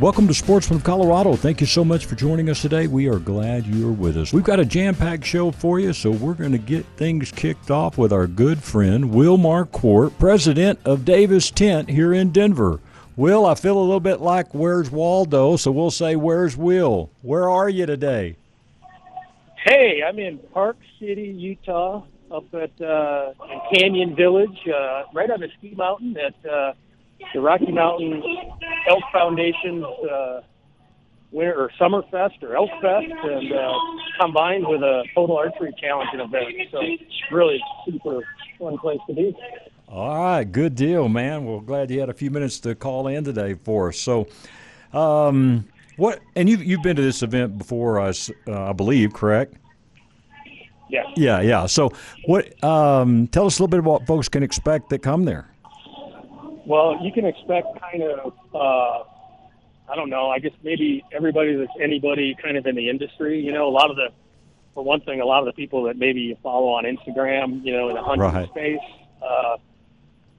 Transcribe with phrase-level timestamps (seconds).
[0.00, 1.34] Welcome to Sportsman of Colorado.
[1.34, 2.86] Thank you so much for joining us today.
[2.86, 4.32] We are glad you're with us.
[4.32, 7.72] We've got a jam packed show for you, so we're going to get things kicked
[7.72, 12.78] off with our good friend, Will Marquardt, president of Davis Tent here in Denver.
[13.16, 17.10] Will, I feel a little bit like Where's Waldo, so we'll say, Where's Will?
[17.22, 18.36] Where are you today?
[19.64, 23.32] Hey, I'm in Park City, Utah, up at uh,
[23.74, 26.48] Canyon Village, uh, right on the ski mountain at.
[26.48, 26.74] Uh,
[27.34, 28.22] the Rocky Mountain
[28.88, 30.40] Elk Foundation's uh,
[31.30, 33.72] winter or Summer Fest or Elk Fest, and uh,
[34.20, 36.46] combined with a total archery challenging event.
[36.70, 36.80] So
[37.30, 38.20] really super
[38.58, 39.36] fun place to be.
[39.88, 41.46] All right, good deal, man.
[41.46, 43.98] Well, glad you had a few minutes to call in today for us.
[43.98, 44.28] So,
[44.92, 45.66] um,
[45.96, 46.20] what?
[46.36, 48.12] And you've you've been to this event before, I,
[48.46, 49.54] uh, I believe, correct?
[50.90, 51.02] Yeah.
[51.16, 51.66] Yeah, yeah.
[51.66, 51.92] So,
[52.26, 52.62] what?
[52.62, 55.50] Um, tell us a little bit about what folks can expect that come there.
[56.68, 59.02] Well, you can expect kind of, uh,
[59.90, 63.40] I don't know, I guess maybe everybody that's anybody kind of in the industry.
[63.40, 64.08] You know, a lot of the,
[64.74, 67.72] for one thing, a lot of the people that maybe you follow on Instagram, you
[67.72, 68.48] know, in the hunting Right.
[68.50, 68.78] space.
[69.22, 69.56] Uh,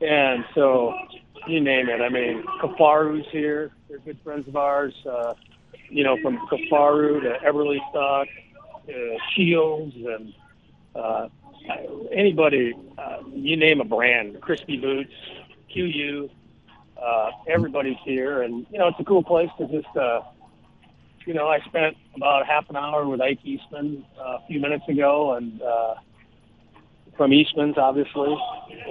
[0.01, 0.93] and so
[1.47, 1.99] you name it.
[1.99, 3.71] I mean, Kifaru's here.
[3.89, 4.93] They're good friends of ours.
[5.09, 5.33] Uh,
[5.89, 8.27] you know, from Kafaru to Everly Stock,
[8.85, 10.31] to Shields, and
[10.95, 11.27] uh,
[12.11, 15.11] anybody, uh, you name a brand, Crispi Boots,
[15.75, 16.29] KUIU,
[17.01, 20.21] uh, everybody's here, and you know it's a cool place to just, uh,
[21.25, 24.87] you know, I spent about half an hour with Ike Eastman uh, a few minutes
[24.87, 25.95] ago, and uh,
[27.17, 28.35] from Eastman's obviously,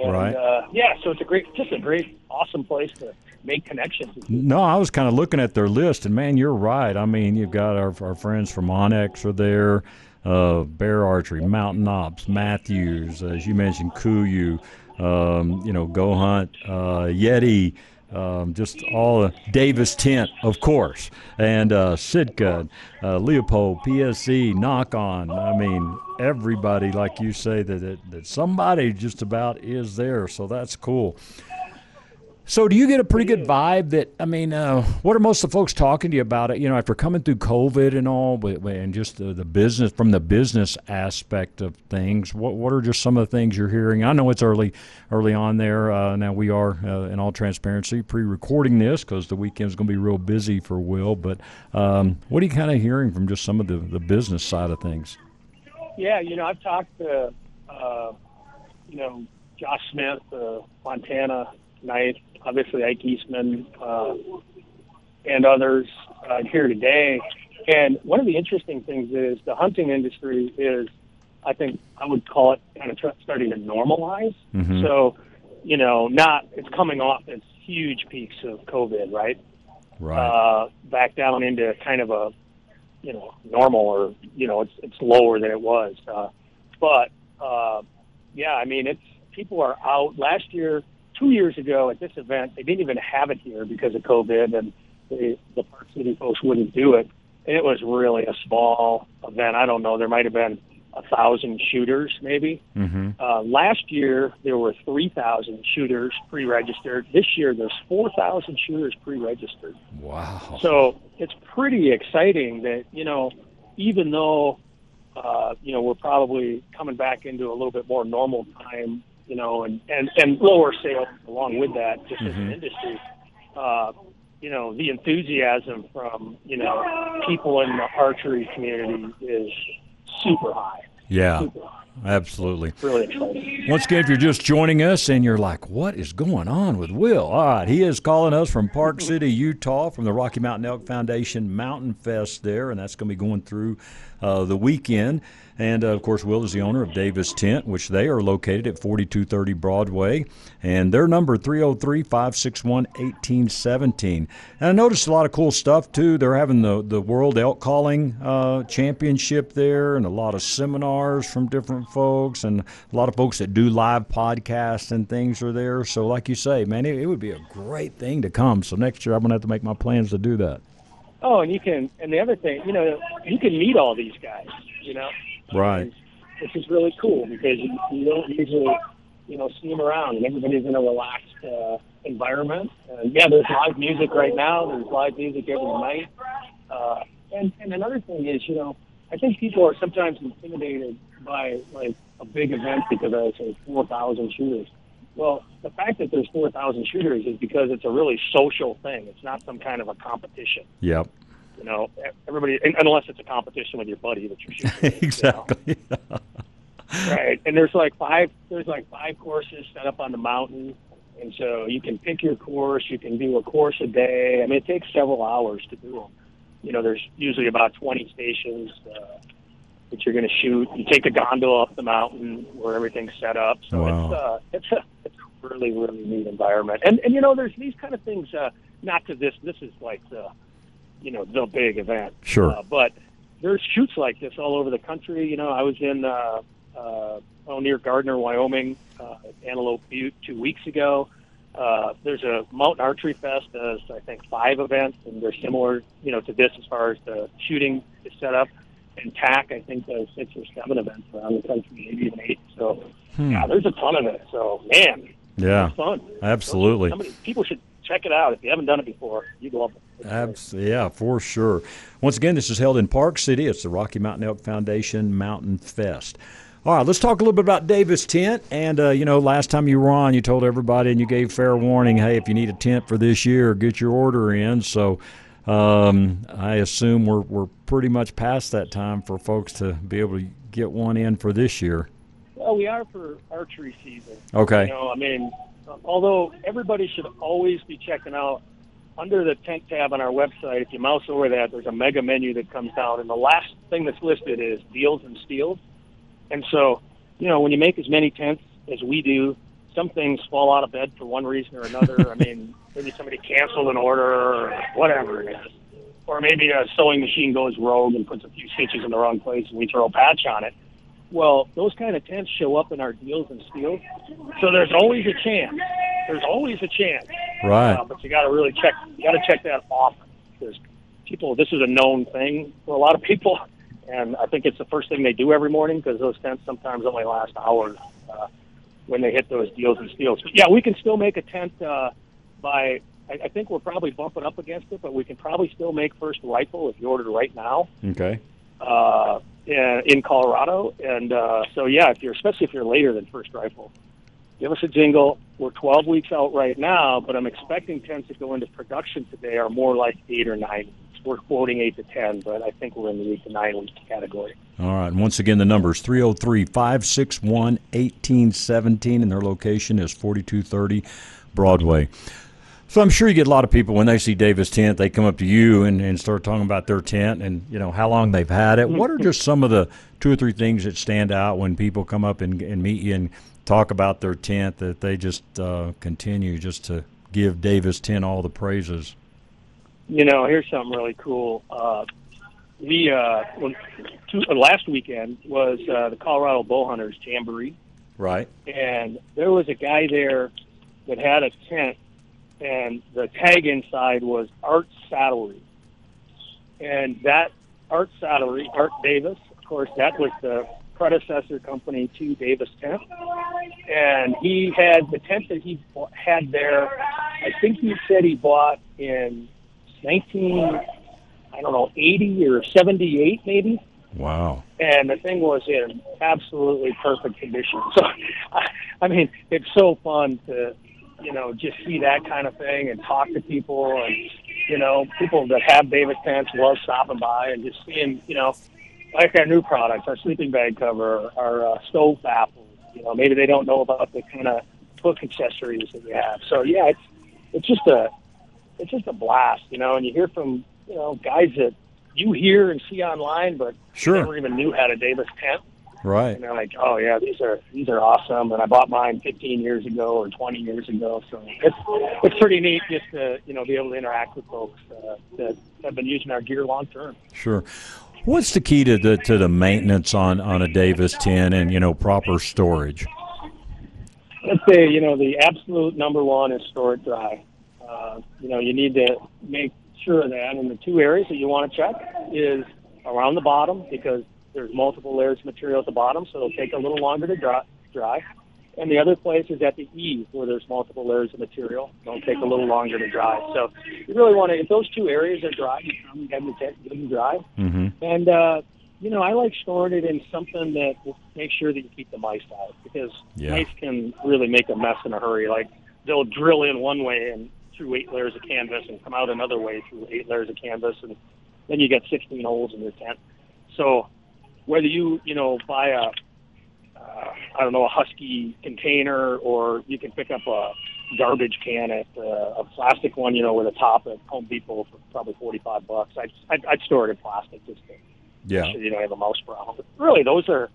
[0.01, 0.35] and, Right.
[0.35, 4.15] Uh, yeah, so it's a great, just a great, awesome place to make connections.
[4.29, 6.95] No, I was kind of looking at their list, and man, you're right.
[6.95, 9.83] I mean, you've got our, our friends from Onyx are there,
[10.25, 14.59] uh, Bear Archery, Mountain Ops, Mathews, as you mentioned, KUIU,
[14.99, 17.73] um, you know, Go Hunt, uh, Yeti,
[18.11, 22.67] um, just all the Davis Tent, of course, and uh, Sitka,
[23.03, 25.29] uh, Leupold, PSE, Nock On.
[25.29, 30.27] I mean, everybody, like you say, that, that that somebody just about is there.
[30.27, 31.17] So that's cool.
[32.49, 35.43] So, do you get a pretty good vibe that I mean, uh, what are most
[35.43, 36.57] of the folks talking to you about it?
[36.57, 40.19] You know, after coming through COVID and all, and just the, the business from the
[40.19, 42.33] business aspect of things.
[42.33, 44.03] What what are just some of the things you're hearing?
[44.03, 44.73] I know it's early
[45.11, 45.91] early on there.
[45.91, 49.93] Uh, now we are, uh, in all transparency, pre-recording this because the weekend's going to
[49.93, 51.15] be real busy for Will.
[51.15, 51.41] But
[51.75, 54.71] um, what are you kind of hearing from just some of the, the business side
[54.71, 55.19] of things?
[55.99, 57.31] Yeah, you know, I've talked to,
[57.69, 58.13] uh,
[58.89, 59.23] you know,
[59.55, 61.51] Josh Smith, uh, Montana
[61.83, 64.15] Knight, obviously Ike Eastman, uh,
[65.25, 65.87] and others
[66.29, 67.19] uh, here today.
[67.67, 70.87] And one of the interesting things is the hunting industry is,
[71.45, 74.33] I think, I would call it kind of tr- starting to normalize.
[74.55, 74.81] Mhm.
[74.81, 75.15] So,
[75.63, 79.37] you know, not it's coming off its huge peaks of COVID, right?
[80.17, 82.31] uh, back down into kind of a
[83.01, 85.95] you know normal or you know it's it's lower than it was.
[86.07, 86.29] Uh,
[86.79, 87.09] but
[87.41, 87.81] uh,
[88.33, 89.01] yeah, I mean it's
[89.33, 90.17] people are out.
[90.17, 90.81] Last year,
[91.19, 94.57] two years ago at this event, they didn't even have it here because of COVID,
[94.57, 94.73] and
[95.09, 97.09] the the Park City folks wouldn't do it.
[97.45, 99.55] And it was really a small event.
[99.55, 99.97] I don't know.
[99.97, 100.59] There might have been
[100.93, 102.61] a thousand shooters, maybe.
[102.75, 103.11] mm-hmm.
[103.19, 107.07] Uh, last year there were 3,000 shooters pre-registered.
[107.13, 109.75] This year there's 4,000 shooters pre-registered.
[109.99, 110.59] Wow.
[110.61, 113.31] So it's pretty exciting that you know,
[113.77, 114.59] even though
[115.15, 119.35] uh, you know we're probably coming back into a little bit more normal time, you
[119.37, 122.99] know, and and and lower sales along with that, just as an industry.
[123.55, 123.93] Uh,
[124.41, 129.51] you know, the enthusiasm from you know people in the archery community is
[130.23, 130.81] super high.
[131.07, 131.83] Yeah, Super high.
[132.05, 132.71] absolutely.
[132.81, 133.65] Really.
[133.67, 136.91] Once again, if you're just joining us and you're like, what is going on with
[136.91, 137.25] Will?
[137.25, 140.85] All right, he is calling us from Park City, Utah, from the Rocky Mountain Elk
[140.87, 143.77] Foundation Mountain Fest there, and that's going to be going through
[144.21, 145.21] uh, the weekend.
[145.59, 148.65] And uh, of course, Will is the owner of Davis Tent, which they are located
[148.65, 150.25] at 4230 Broadway.
[150.63, 154.27] And their number 303 561 1817.
[154.61, 156.17] And I noticed a lot of cool stuff too.
[156.17, 161.29] They're having the, the World Elk Calling uh, Championship there, and a lot of seminars
[161.29, 165.51] from different folks, and a lot of folks that do live podcasts and things are
[165.51, 165.83] there.
[165.83, 168.63] So, like you say, man, it, it would be a great thing to come.
[168.63, 170.61] So, next year I'm going to have to make my plans to do that.
[171.21, 174.13] Oh, and you can, and the other thing, you know, you can meet all these
[174.21, 174.47] guys,
[174.81, 175.09] you know.
[175.53, 175.91] Right.
[176.41, 178.77] which is really cool because you, you don't usually,
[179.27, 182.71] you know, see them around, and everybody's in a relaxed uh, environment.
[182.89, 184.67] And yeah, there's live music right now.
[184.67, 186.07] There's live music every night.
[186.69, 187.03] Uh,
[187.33, 188.75] and and another thing is, you know,
[189.11, 193.85] I think people are sometimes intimidated by like a big event because I say four
[193.85, 194.67] thousand shooters.
[195.15, 199.07] Well, the fact that there's 4,000 shooters is because it's a really social thing.
[199.07, 200.63] It's not some kind of a competition.
[200.79, 201.09] Yep.
[201.59, 201.89] You know,
[202.27, 204.99] everybody, unless it's a competition with your buddy that you're shooting.
[205.03, 205.57] exactly.
[205.67, 206.19] You know?
[207.09, 207.41] right.
[207.45, 210.75] And there's like five, there's like five courses set up on the mountain.
[211.21, 212.85] And so you can pick your course.
[212.87, 214.41] You can do a course a day.
[214.41, 216.11] I mean, it takes several hours to do them.
[216.63, 219.17] You know, there's usually about 20 stations uh,
[219.91, 220.69] that you're going to shoot.
[220.75, 223.59] You take the gondola up the mountain where everything's set up.
[223.69, 224.05] So Wow.
[224.05, 226.81] it's uh, it's a it's a really really neat environment.
[226.85, 228.33] And and you know, there's these kind of things.
[228.33, 228.51] Uh,
[228.81, 229.33] not to this.
[229.43, 230.29] This is like the
[231.01, 232.13] you know the big event.
[232.23, 232.51] Sure.
[232.51, 232.91] Uh, but
[233.41, 235.27] there's shoots like this all over the country.
[235.29, 236.41] You know, I was in uh,
[236.77, 239.15] uh, oh, near Gardner, Wyoming, uh,
[239.45, 241.07] Antelope Butte two weeks ago.
[241.55, 243.51] Uh, there's a mountain archery fest.
[243.53, 246.97] Does I think five events, and they're similar, you know, to this as far as
[247.05, 248.47] the shooting is set up.
[248.97, 252.39] And TAC, I think, does six or seven events around the country, maybe even eight.
[252.57, 252.83] So,
[253.17, 254.21] yeah, there's a ton of it.
[254.29, 255.07] So, man,
[255.37, 255.69] Yeah.
[255.69, 256.01] fun.
[256.21, 256.89] Absolutely.
[256.89, 259.25] Somebody, people should check it out if you haven't done it before.
[259.39, 260.05] You'd love it.
[260.05, 261.61] Abs- yeah, for sure.
[261.99, 263.47] Once again, this is held in Park City.
[263.47, 266.17] It's the Rocky Mountain Elk Foundation Mountain Fest.
[266.65, 268.43] All right, let's talk a little bit about Davis Tent.
[268.51, 271.31] And, uh, you know, last time you were on, you told everybody and you gave
[271.33, 274.61] fair warning hey, if you need a tent for this year, get your order in.
[274.61, 274.99] So
[275.47, 280.19] um, I assume we're, we're pretty much past that time for folks to be able
[280.19, 281.89] to get one in for this year.
[282.35, 284.17] Well, we are for archery season.
[284.33, 284.63] Okay.
[284.63, 285.31] You know, I mean,
[285.83, 288.41] although everybody should always be checking out
[288.97, 292.01] under the tent tab on our website, if you mouse over that, there's a mega
[292.01, 295.57] menu that comes down, and the last thing that's listed is deals and steals.
[296.31, 296.81] And so,
[297.17, 299.35] you know, when you make as many tents as we do,
[299.75, 302.11] some things fall out of bed for one reason or another.
[302.11, 305.51] I mean, maybe somebody canceled an order or whatever it is.
[306.05, 309.19] Or maybe a sewing machine goes rogue and puts a few stitches in the wrong
[309.19, 310.53] place and we throw a patch on it.
[311.11, 313.81] Well, those kind of tents show up in our deals and steals.
[314.41, 315.57] So there's always a chance.
[316.07, 317.07] There's always a chance.
[317.43, 317.73] Right.
[317.73, 318.73] Uh, but you got to really check.
[318.97, 320.07] You got to check that often
[320.39, 320.55] because
[321.05, 321.35] people.
[321.35, 323.39] This is a known thing for a lot of people,
[323.87, 326.85] and I think it's the first thing they do every morning because those tents sometimes
[326.85, 327.77] only last hours
[328.11, 328.27] uh,
[328.87, 330.21] when they hit those deals and steals.
[330.21, 331.91] But yeah, we can still make a tent uh,
[332.41, 332.81] by.
[333.09, 335.95] I, I think we're probably bumping up against it, but we can probably still make
[335.95, 338.19] first rifle if you ordered right now Okay.
[338.61, 340.73] uh, in in Colorado.
[340.83, 343.71] And uh, so, yeah, if you're especially if you're later than first rifle,
[344.39, 345.17] give us a jingle.
[345.37, 349.37] We're 12 weeks out right now, but I'm expecting tents to go into production today
[349.37, 350.71] are more like eight or nine.
[351.05, 353.71] We're quoting eight to ten, but I think we're in the eight to nine week
[353.87, 354.35] category.
[354.59, 354.87] All right.
[354.87, 360.83] And once again, the numbers is 303 561 1817, and their location is 4230
[361.33, 361.87] Broadway.
[362.69, 364.91] So I'm sure you get a lot of people when they see Davis Tent, they
[364.91, 367.89] come up to you and, and start talking about their tent and you know how
[367.89, 368.69] long they've had it.
[368.69, 369.67] What are just some of the
[369.99, 372.93] two or three things that stand out when people come up and, and meet you
[372.93, 373.09] and
[373.45, 378.21] talk about their tent that they just uh, continue just to give Davis Tent all
[378.21, 378.95] the praises?
[379.87, 381.43] You know, here's something really cool.
[381.49, 381.85] Uh,
[382.59, 383.23] we uh,
[384.11, 387.55] two, uh, last weekend was uh, the Colorado Bowhunters Jamboree.
[387.97, 388.29] Right.
[388.47, 390.31] and there was a guy there
[390.87, 391.75] that had a tent,
[392.41, 395.39] and the tag inside was Art Saddlery,
[396.59, 397.31] and that
[397.69, 402.81] Art Saddlery, Art Davis, of course, that was the predecessor company to Davis Tent,
[403.69, 405.61] and he had the tent that he
[405.93, 406.69] had there.
[406.69, 409.27] I think he said he bought in
[409.83, 410.59] nineteen,
[411.33, 413.61] I don't know, eighty or seventy-eight, maybe
[413.95, 414.43] Wow.
[414.59, 417.61] and the thing was in absolutely perfect condition.
[417.75, 417.83] So,
[418.31, 418.47] I,
[418.81, 420.55] I mean, it's so fun to,
[421.01, 423.95] you know, just see that kind of thing and talk to people and,
[424.47, 428.33] you know, people that have Davis tents love stopping by and just seeing, you know,
[428.93, 432.47] like our new products, our sleeping bag cover, our uh, stove baffles.
[432.73, 434.41] You know, maybe they don't know about the kind of
[434.81, 436.21] hook accessories that we have.
[436.29, 436.79] So yeah, it's
[437.33, 437.89] it's just a
[438.57, 439.75] it's just a blast, you know.
[439.75, 441.53] And you hear from you know guys that
[441.95, 443.95] you hear and see online, but Sure.
[443.95, 445.41] never even knew had a Davis tent.
[445.83, 446.09] Right.
[446.09, 449.39] And they're like, oh yeah, these are these are awesome, and I bought mine 15
[449.39, 451.01] years ago or 20 years ago.
[451.09, 451.55] So it's
[452.03, 455.37] it's pretty neat just to you know be able to interact with folks uh, that
[455.63, 456.97] have been using our gear long term.
[457.13, 457.45] Sure.
[458.03, 461.61] What's the key to the to the maintenance on on a Davis tent and you
[461.61, 462.85] know proper storage?
[464.25, 467.23] Let's say you know the absolute number one is store it dry.
[467.65, 469.53] Uh, you know you need to make
[469.85, 471.75] sure of that, and the two areas that you want to check
[472.11, 472.43] is
[472.85, 474.03] around the bottom because
[474.39, 477.15] there's multiple layers of material at the bottom, so it'll take a little longer to
[477.17, 477.41] dry.
[477.73, 478.01] dry.
[478.57, 481.71] And the other place is at the eave where there's multiple layers of material.
[481.83, 483.19] It'll take a little longer to dry.
[483.33, 483.51] So
[483.87, 486.69] you really want to, if those two areas are dry, you probably have the tent
[486.69, 487.17] good dry.
[487.37, 487.83] Mm-hmm.
[487.83, 488.41] And, uh,
[488.81, 491.91] you know, I like storing it in something that will make sure that you keep
[491.91, 493.31] the mice out because Yeah.
[493.31, 495.27] mice can really make a mess in a hurry.
[495.27, 495.47] Like
[495.85, 499.37] they'll drill in one way and through eight layers of canvas and come out another
[499.37, 500.95] way through eight layers of canvas and
[501.49, 502.99] then you get 16 holes in your tent.
[503.57, 503.87] So
[504.49, 505.81] whether you, you know, buy a,
[506.75, 510.51] uh, I don't know, a Husky container or you can pick up a
[510.97, 512.01] garbage can at uh,
[512.41, 515.91] a plastic one, you know, with a top at Home Depot for probably 45 bucks.
[515.99, 517.73] I'd, I'd, I'd store it in plastic just to
[518.25, 518.41] Yeah.
[518.41, 519.57] make sure you don't have a mouse problem.
[519.57, 520.49] But really, those are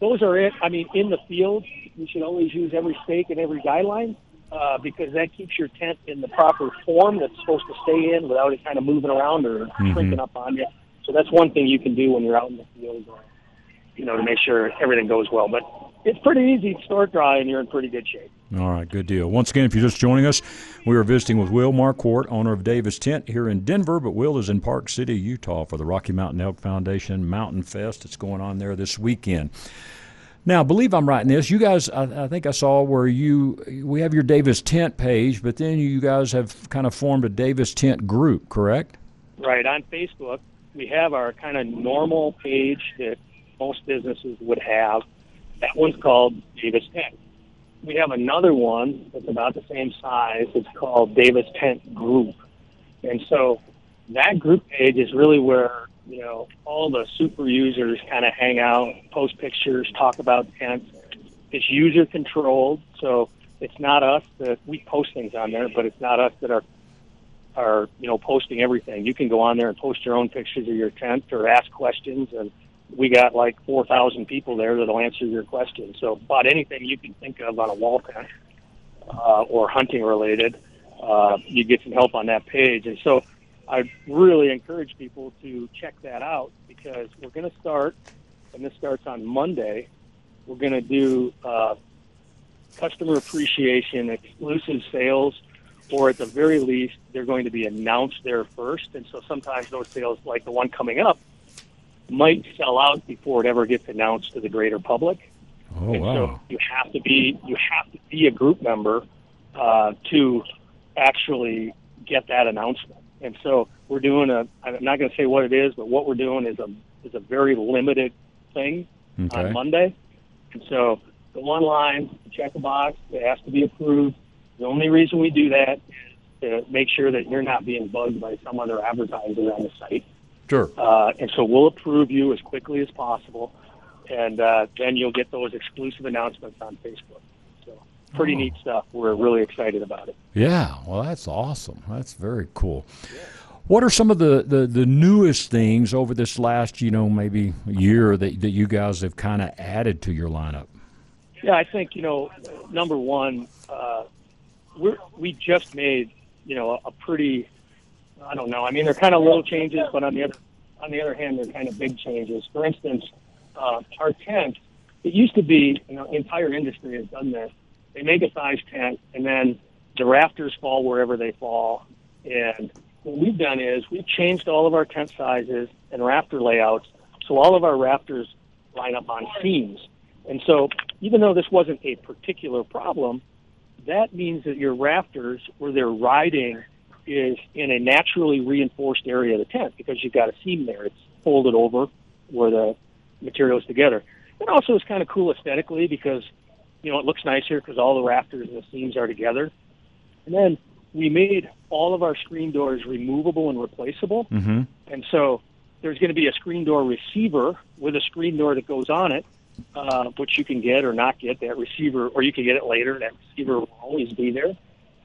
[0.00, 0.54] those are it.
[0.62, 1.64] I mean, in the field,
[1.96, 4.16] you should always use every stake and every guideline
[4.52, 8.26] uh, because that keeps your tent in the proper form that's supposed to stay in
[8.26, 10.66] without it kind of moving around or shrinking up on you.
[11.04, 13.16] So that's one thing you can do when you're out in the field, uh,
[13.96, 15.48] you know, to make sure everything goes well.
[15.48, 15.62] But
[16.04, 18.30] it's pretty easy to store dry, and you're in pretty good shape.
[18.58, 19.30] All right, good deal.
[19.30, 20.42] Once again, if you're just joining us,
[20.86, 24.38] we are visiting with Will Marquardt, owner of Davis Tent here in Denver, but Will
[24.38, 28.02] is in Park City, Utah for the Rocky Mountain Elk Foundation Mountain Fest.
[28.02, 29.50] that's going on there this weekend.
[30.46, 31.50] Now, I believe I'm right in this.
[31.50, 35.42] You guys, I, I think I saw where you we have your Davis Tent page,
[35.42, 38.98] but then you guys have kind of formed a Davis Tent group, correct?
[39.38, 40.40] Right on Facebook,
[40.74, 43.16] we have our kind of normal page that
[43.58, 45.02] most businesses would have.
[45.60, 47.18] That one's called Davis Tent.
[47.82, 50.46] We have another one that's about the same size.
[50.54, 52.34] It's called Davis Tent Group,
[53.02, 53.60] and so
[54.10, 58.58] that group page is really where you know all the super users kind of hang
[58.58, 60.90] out, post pictures, talk about tents.
[61.50, 63.28] It's user controlled, so
[63.60, 66.64] it's not us that we post things on there, but it's not us that are
[67.56, 69.06] are you know posting everything.
[69.06, 71.70] You can go on there and post your own pictures of your tent or ask
[71.70, 72.50] questions, and
[72.94, 75.96] we got like four thousand people there that'll answer your questions.
[76.00, 78.28] So about anything you can think of on a wall tent
[79.08, 80.58] uh, or hunting related,
[81.02, 82.86] uh, you get some help on that page.
[82.86, 83.22] And so
[83.68, 87.96] I really encourage people to check that out because we're going to start,
[88.52, 89.88] and this starts on Monday.
[90.46, 91.76] We're going to do uh,
[92.76, 95.40] customer appreciation, exclusive sales
[95.90, 98.94] or at the very least, they're going to be announced there first.
[98.94, 101.18] And so sometimes those sales, like the one coming up,
[102.14, 105.18] might sell out before it ever gets announced to the greater public.
[105.76, 106.14] Oh and wow!
[106.14, 109.04] so you have to be you have to be a group member
[109.54, 110.42] uh, to
[110.96, 111.74] actually
[112.06, 113.00] get that announcement.
[113.20, 114.46] And so we're doing a.
[114.62, 116.68] I'm not going to say what it is, but what we're doing is a
[117.04, 118.12] is a very limited
[118.52, 118.86] thing
[119.18, 119.36] Okay.
[119.46, 119.94] on Monday.
[120.52, 121.00] And so
[121.34, 122.96] go online, check a box.
[123.10, 124.14] It has to be approved.
[124.58, 128.20] The only reason we do that is to make sure that you're not being bugged
[128.20, 130.04] by some other advertiser on the site.
[130.48, 130.70] Sure.
[130.76, 133.52] Uh, and so we'll approve you as quickly as possible,
[134.10, 137.20] and uh, then you'll get those exclusive announcements on Facebook.
[137.64, 137.72] So
[138.14, 138.38] pretty Oh.
[138.38, 138.84] neat stuff.
[138.92, 140.16] We're really excited about it.
[140.34, 141.82] Yeah, well, that's awesome.
[141.88, 142.84] That's very cool.
[143.66, 147.54] What are some of the, the, the newest things over this last, you know, maybe
[147.66, 150.66] year that, that you guys have kind of added to your lineup?
[151.42, 152.30] Yeah, I think you know,
[152.70, 154.04] number one, uh,
[154.78, 156.10] we're we just made
[156.46, 157.48] you know a pretty,
[158.22, 158.64] I don't know.
[158.64, 160.34] I mean, they're kind of little changes, but on the other
[160.82, 162.44] on the other hand, they're kind of big changes.
[162.52, 163.04] For instance,
[163.56, 164.58] uh, our tent.
[165.02, 167.52] It used to be, you know, the entire industry has done this.
[167.94, 169.58] They make a size tent, and then
[169.96, 171.86] the rafters fall wherever they fall.
[172.24, 172.70] And
[173.02, 176.88] what we've done is we've changed all of our tent sizes and rafter layouts,
[177.26, 178.34] so all of our rafters
[178.74, 179.86] line up on seams.
[180.28, 183.20] And so, even though this wasn't a particular problem,
[183.86, 186.64] that means that your rafters, where they're riding,
[187.06, 190.84] is in a naturally reinforced area of the tent because you've got a seam there.
[190.84, 191.86] It's folded over
[192.30, 192.76] where the
[193.20, 194.02] material is together.
[194.40, 196.22] It also is kind of cool aesthetically because,
[196.82, 199.50] you know, it looks nicer because all the rafters and the seams are together.
[200.26, 200.58] And then
[200.92, 204.26] we made all of our screen doors removable and replaceable.
[204.26, 204.62] Mm-hmm.
[204.86, 205.42] And so
[205.82, 209.12] there's going to be a screen door receiver with a screen door that goes on
[209.12, 209.26] it,
[209.74, 212.64] uh, which you can get or not get that receiver, or you can get it
[212.64, 212.98] later.
[212.98, 214.56] That receiver will always be there.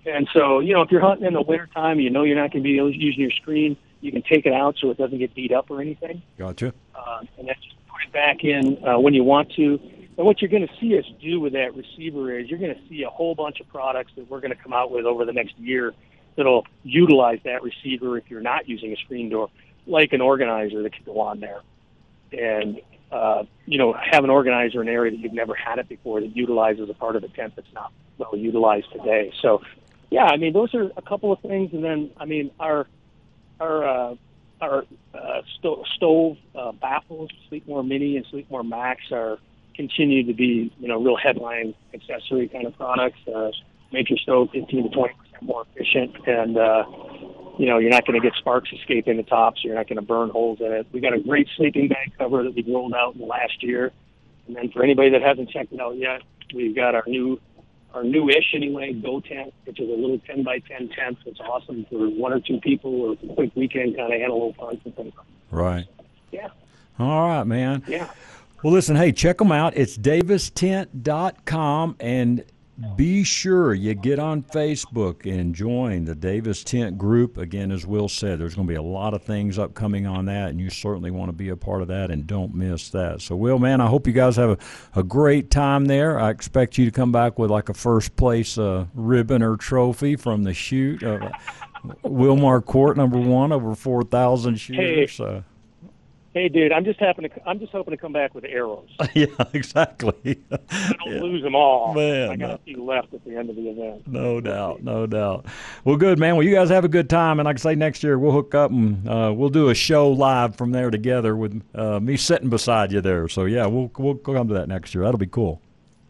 [0.06, 2.51] And so, you know, if you're hunting in the wintertime, and you know you're not
[2.51, 5.36] going to be using your screen, you can take it out so it doesn't get
[5.36, 6.22] beat up or anything.
[6.38, 6.74] Gotcha.
[6.96, 9.79] Uh, and then just put it back in uh, when you want to.
[10.18, 12.82] And what you're going to see us do with that receiver is you're going to
[12.89, 15.34] see a whole bunch of products that we're going to come out with over the
[15.34, 15.94] next year
[16.36, 19.50] that'll utilize that receiver if you're not using a screen door,
[19.88, 21.62] like an organizer that can go on there.
[22.32, 25.89] And, uh, you know, have an organizer in an area that you've never had it
[25.89, 29.34] before that utilizes a part of the tent that's not well utilized today.
[29.41, 29.62] So,
[30.12, 31.72] yeah, I mean, those are a couple of things.
[31.74, 32.88] And then, I mean, our,
[33.60, 34.16] our, uh,
[34.62, 39.39] our uh, sto- stove uh, baffles, Sleepmore Mini and Sleepmore Max, are
[39.80, 43.20] continue to be you know real headline accessory kind of products.
[43.34, 43.50] Uh,
[43.94, 46.84] make your stove 15 to 20 percent more efficient, and uh,
[47.58, 49.96] you know you're not going to get sparks escaping the top, so you're not going
[49.96, 50.88] to burn holes in it.
[50.92, 53.94] We got a great sleeping bag cover that we rolled out in the last year,
[54.48, 56.24] and then for anybody that hasn't checked it out yet,
[56.54, 57.39] we've got our new
[57.93, 61.17] our new-ish anyway, Go Tent, which is a little 10 by 10 tent.
[61.25, 64.34] It's awesome for one or two people or a quick weekend kind of had a
[64.34, 64.79] little fun.
[65.51, 65.88] Right.
[66.31, 66.50] Yeah.
[67.00, 67.84] All right, man.
[67.88, 68.10] Yeah.
[68.62, 69.77] Well, listen, hey, check them out.
[69.77, 72.43] It's davistent.com and
[72.95, 77.38] be sure you get on Facebook and join the Davis Tent group.
[77.38, 80.50] Again, as Will said, there's going to be a lot of things upcoming on that,
[80.50, 83.21] and you certainly want to be a part of that and don't miss that.
[83.21, 84.57] So, Will, man, I hope you guys have a,
[85.00, 86.19] a great time there.
[86.19, 90.15] I expect you to come back with like a first place uh, ribbon or trophy
[90.15, 91.03] from the shoot.
[91.03, 91.31] Uh,
[92.03, 95.17] Will Marquardt number one over 4,000 shooters.
[95.17, 95.24] Hey.
[95.24, 95.41] Uh,
[96.33, 97.31] Hey, dude, I'm just happening.
[97.31, 98.89] To, I'm just hoping to come back with arrows.
[99.15, 100.39] yeah, exactly.
[100.51, 101.21] I don't yeah.
[101.21, 101.95] lose them all.
[101.95, 104.07] Man, I got a few left at the end of the event.
[104.07, 105.48] No doubt, no doubt.
[105.86, 106.36] Well, good man.
[106.36, 108.53] Well, you guys have a good time, and like I say, next year we'll hook
[108.53, 112.50] up and uh, we'll do a show live from there together with uh, me sitting
[112.50, 113.27] beside you there.
[113.27, 115.05] So yeah, we'll we'll come to that next year.
[115.05, 115.62] That'll be cool.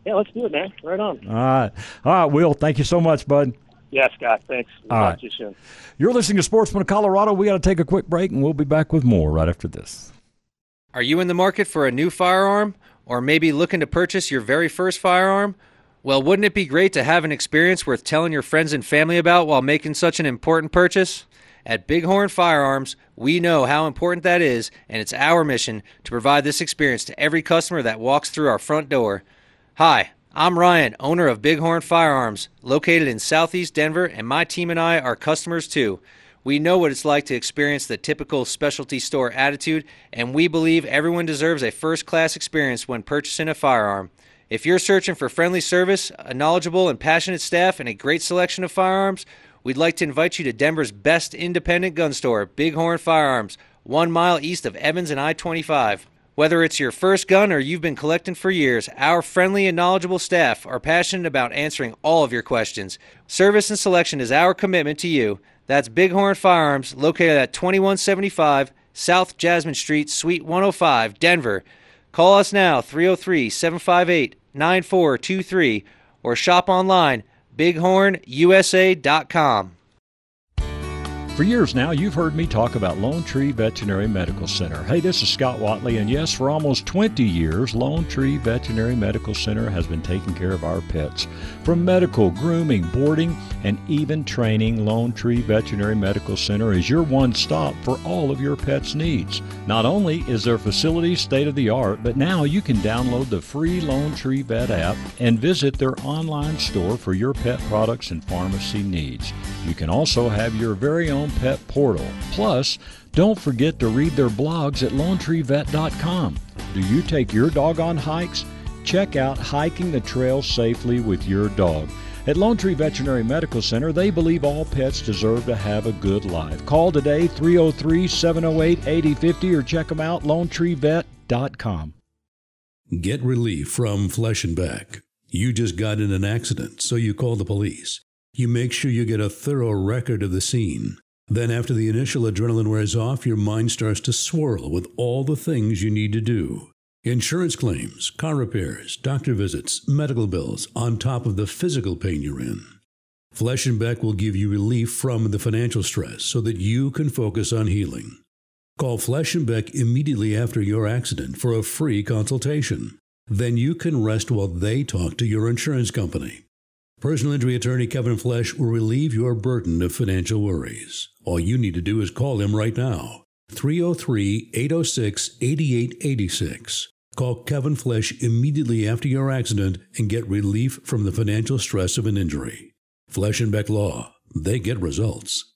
[0.06, 0.74] Yeah, let's do it, man.
[0.84, 1.26] Right on.
[1.28, 1.72] All right,
[2.04, 2.54] all right, Will.
[2.54, 3.54] Thank you so much, bud.
[3.92, 4.44] Yeah, Scott.
[4.48, 4.72] Thanks.
[4.84, 5.24] We'll All right.
[5.24, 5.56] You soon.
[5.98, 7.34] You're listening to Sportsman of Colorado.
[7.34, 9.68] We got to take a quick break, and we'll be back with more right after
[9.68, 10.12] this.
[10.94, 14.42] Are you in the market for a new firearm, or maybe looking to purchase your
[14.42, 15.56] very first firearm?
[16.02, 19.18] Well, wouldn't it be great to have an experience worth telling your friends and family
[19.18, 21.26] about while making such an important purchase?
[21.66, 26.44] At Bighorn Firearms, we know how important that is, and it's our mission to provide
[26.44, 29.24] this experience to every customer that walks through our front door.
[29.76, 34.80] Hi, I'm Ryan, owner of Bighorn Firearms, located in southeast Denver, and my team and
[34.80, 36.02] I are customers too.
[36.44, 40.86] We know what it's like to experience the typical specialty store attitude, and we believe
[40.86, 44.12] everyone deserves a first class experience when purchasing a firearm.
[44.52, 48.64] If you're searching for friendly service, a knowledgeable and passionate staff, and a great selection
[48.64, 49.26] of firearms,
[49.64, 54.40] we'd like to invite you to Denver's best independent gun store, Bighorn Firearms, one mile
[54.40, 56.08] east of Evans and I 25.
[56.40, 60.20] Whether it's your first gun or you've been collecting for years, our friendly and knowledgeable
[60.20, 62.98] staff are passionate about answering all of your questions.
[63.28, 65.42] Service and selection is our commitment to you.
[65.68, 71.66] That's Bighorn Firearms, located at 2175 South Jasmine Street, Suite 105, Denver.
[72.14, 75.84] Call us now, 303 758 9423,
[76.24, 77.24] or shop online,
[77.58, 79.76] bighornusa.com.
[81.40, 84.84] For years now, you've heard me talk about Lone Tree Veterinary Medical Center.
[84.84, 89.34] Hey, this is Scott Watley, and yes, for almost 20 years, Lone Tree Veterinary Medical
[89.34, 91.30] Center has been taking care of our pets.
[91.70, 97.32] From medical, grooming, boarding, and even training, Lone Tree Veterinary Medical Center is your one
[97.32, 99.44] stop for all of your pet's needs.
[99.68, 103.40] Not only is their facility state of the art, but now you can download the
[103.40, 108.26] free Lone Tree Vet app and visit their online store for your pet products and
[108.26, 109.32] pharmacy needs.
[109.68, 112.08] You can also have your very own Pet Portal.
[112.32, 112.80] Plus,
[113.12, 116.36] don't forget to read their blogs at LoneTreeVet.com.
[116.74, 118.44] Do you take your dog on hikes?
[118.90, 121.88] Check out Hiking the Trail Safely with Your Dog.
[122.26, 126.26] At Lone Tree Veterinary Medical Center, they believe all pets deserve to have a good
[126.26, 126.66] life.
[126.66, 131.94] Call today 303 708 8050 or check them out lonetreevet.com.
[133.00, 135.04] Get relief from Flesh and Beck.
[135.28, 138.02] You just got in an accident, so you call the police.
[138.34, 140.98] You make sure you get a thorough record of the scene.
[141.28, 145.36] Then, after the initial adrenaline wears off, your mind starts to swirl with all the
[145.36, 146.72] things you need to do.
[147.10, 152.40] Insurance claims, car repairs, doctor visits, medical bills, on top of the physical pain you're
[152.40, 152.64] in.
[153.32, 157.10] Flesh and Beck will give you relief from the financial stress so that you can
[157.10, 158.20] focus on healing.
[158.78, 163.00] Call Flesh and Beck immediately after your accident for a free consultation.
[163.26, 166.46] Then you can rest while they talk to your insurance company.
[167.02, 171.10] Personal injury attorney Kevin Flesh will relieve your burden of financial worries.
[171.26, 173.24] All you need to do is call him right now.
[173.50, 176.90] 303 806 8886.
[177.20, 182.06] Call Kevin Flesh immediately after your accident and get relief from the financial stress of
[182.06, 182.72] an injury.
[183.10, 185.54] Flesh and Beck Law, they get results.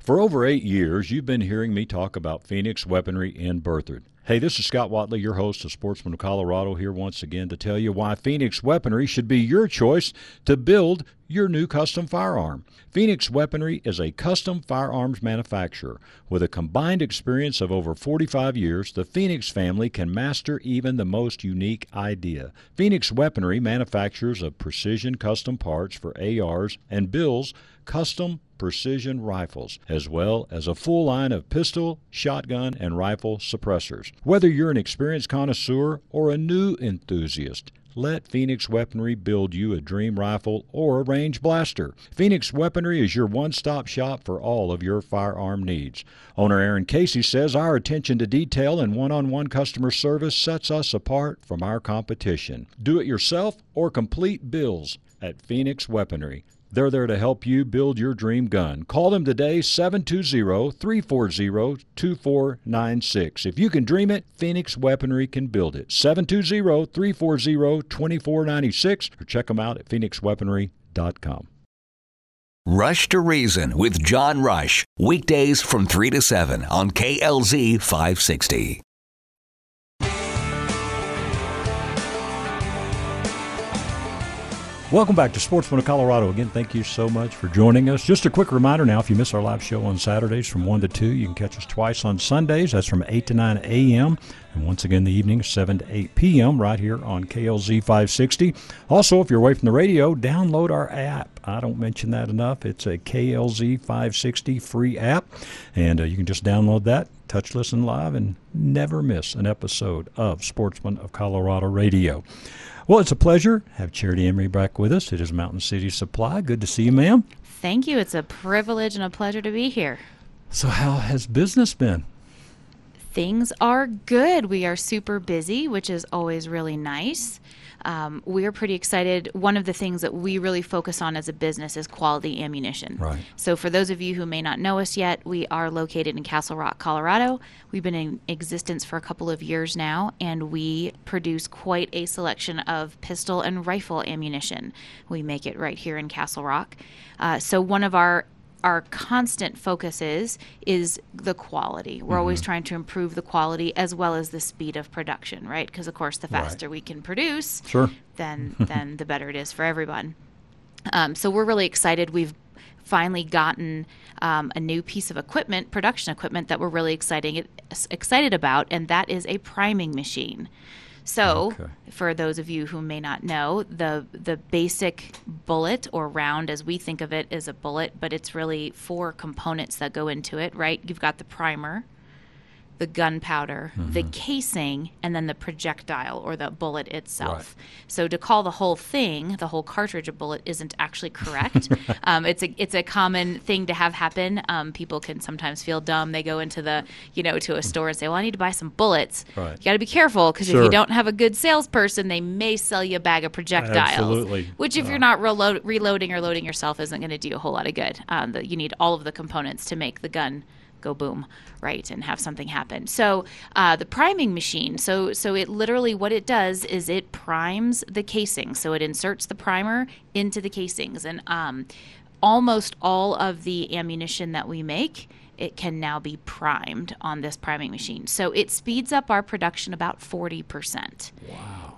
[0.00, 4.06] For over eight years, you've been hearing me talk about Phoenix Weaponry in Berthoud.
[4.24, 7.56] Hey, this is Scott Watley, your host of Sportsman of Colorado, here once again to
[7.56, 10.12] tell you why Phoenix Weaponry should be your choice
[10.46, 12.64] to build your new custom firearm.
[12.90, 15.98] Phoenix Weaponry is a custom firearms manufacturer.
[16.28, 21.06] With a combined experience of over 45 years, the Phoenix family can master even the
[21.06, 22.52] most unique idea.
[22.74, 27.54] Phoenix Weaponry manufactures of precision custom parts for ARs and builds
[27.86, 34.12] custom precision rifles, as well as a full line of pistol, shotgun, and rifle suppressors.
[34.22, 39.80] Whether you're an experienced connoisseur or a new enthusiast, let Phoenix Weaponry build you a
[39.80, 41.94] dream rifle or a range blaster.
[42.14, 46.04] Phoenix Weaponry is your one stop shop for all of your firearm needs.
[46.36, 50.70] Owner Aaron Casey says our attention to detail and one on one customer service sets
[50.70, 52.66] us apart from our competition.
[52.82, 56.44] Do it yourself or complete bills at Phoenix Weaponry.
[56.72, 58.84] They're there to help you build your dream gun.
[58.84, 63.44] Call them today, 720 340 2496.
[63.44, 65.92] If you can dream it, Phoenix Weaponry can build it.
[65.92, 71.48] 720 340 2496 or check them out at phoenixweaponry.com.
[72.64, 74.84] Rush to Reason with John Rush.
[74.98, 78.80] Weekdays from 3 to 7 on KLZ 560.
[84.92, 86.28] Welcome back to Sportsman of Colorado.
[86.28, 88.04] Again, thank you so much for joining us.
[88.04, 90.82] Just a quick reminder now if you miss our live show on Saturdays from 1
[90.82, 92.72] to 2, you can catch us twice on Sundays.
[92.72, 94.18] That's from 8 to 9 a.m.
[94.52, 98.54] And once again, the evening, 7 to 8 p.m., right here on KLZ 560.
[98.90, 101.40] Also, if you're away from the radio, download our app.
[101.42, 102.66] I don't mention that enough.
[102.66, 105.24] It's a KLZ 560 free app,
[105.74, 110.10] and uh, you can just download that, touch listen live, and never miss an episode
[110.18, 112.22] of Sportsman of Colorado Radio.
[112.88, 115.12] Well, it's a pleasure have Charity Emery back with us.
[115.12, 116.40] It is Mountain City Supply.
[116.40, 117.24] Good to see you, ma'am.
[117.44, 117.98] Thank you.
[117.98, 120.00] It's a privilege and a pleasure to be here.
[120.50, 122.04] So, how has business been?
[123.12, 124.46] Things are good.
[124.46, 127.38] We are super busy, which is always really nice.
[127.84, 129.28] Um, we're pretty excited.
[129.32, 132.96] One of the things that we really focus on as a business is quality ammunition.
[132.98, 133.20] Right.
[133.36, 136.22] So, for those of you who may not know us yet, we are located in
[136.22, 137.40] Castle Rock, Colorado.
[137.70, 142.06] We've been in existence for a couple of years now, and we produce quite a
[142.06, 144.72] selection of pistol and rifle ammunition.
[145.08, 146.76] We make it right here in Castle Rock.
[147.18, 148.26] Uh, so, one of our
[148.64, 152.02] our constant focus is is the quality.
[152.02, 155.66] We're always trying to improve the quality as well as the speed of production, right?
[155.66, 157.90] Because of course, the faster we can produce, Sure.
[158.16, 160.14] then then the better it is for everyone.
[160.92, 162.10] Um, so we're really excited.
[162.10, 162.34] We've
[162.84, 163.86] finally gotten
[164.20, 167.46] um, a new piece of equipment, production equipment that we're really exciting
[167.90, 170.48] excited about, and that is a priming machine.
[171.04, 171.70] So, Okay.
[171.90, 175.12] for those of you who may not know, the the basic
[175.46, 179.12] bullet or round, as we think of it, is a bullet, but it's really four
[179.12, 180.54] components that go into it.
[180.54, 180.80] Right?
[180.86, 181.84] You've got the primer,
[182.82, 187.54] the gunpowder, the casing, and then the projectile or the bullet itself.
[187.86, 191.68] So to call the whole thing, the whole cartridge a bullet, isn't actually correct.
[192.02, 194.42] um, it's a it's a common thing to have happen.
[194.48, 196.10] Um, people can sometimes feel dumb.
[196.10, 196.82] They go into the
[197.14, 199.56] you know to a store and say, "Well, I need to buy some bullets." Right.
[199.60, 202.56] You got to be careful because if you don't have a good salesperson, they may
[202.56, 203.78] sell you a bag of projectiles.
[203.78, 204.50] Absolutely.
[204.56, 207.52] Which, if you're not reload, reloading or loading yourself, isn't going to do a whole
[207.52, 208.00] lot of good.
[208.08, 210.42] Um, the, you need all of the components to make the gun
[210.82, 211.26] go boom,
[211.60, 212.86] right, and have something happen.
[212.86, 213.24] So
[213.56, 218.02] uh, the priming machine, so so it literally what it does is it primes the
[218.02, 218.54] casing.
[218.54, 221.66] So it inserts the primer into the casings, and um,
[222.22, 225.08] almost all of the ammunition that we make.
[225.38, 228.06] It can now be primed on this priming machine.
[228.06, 231.10] So it speeds up our production about 40%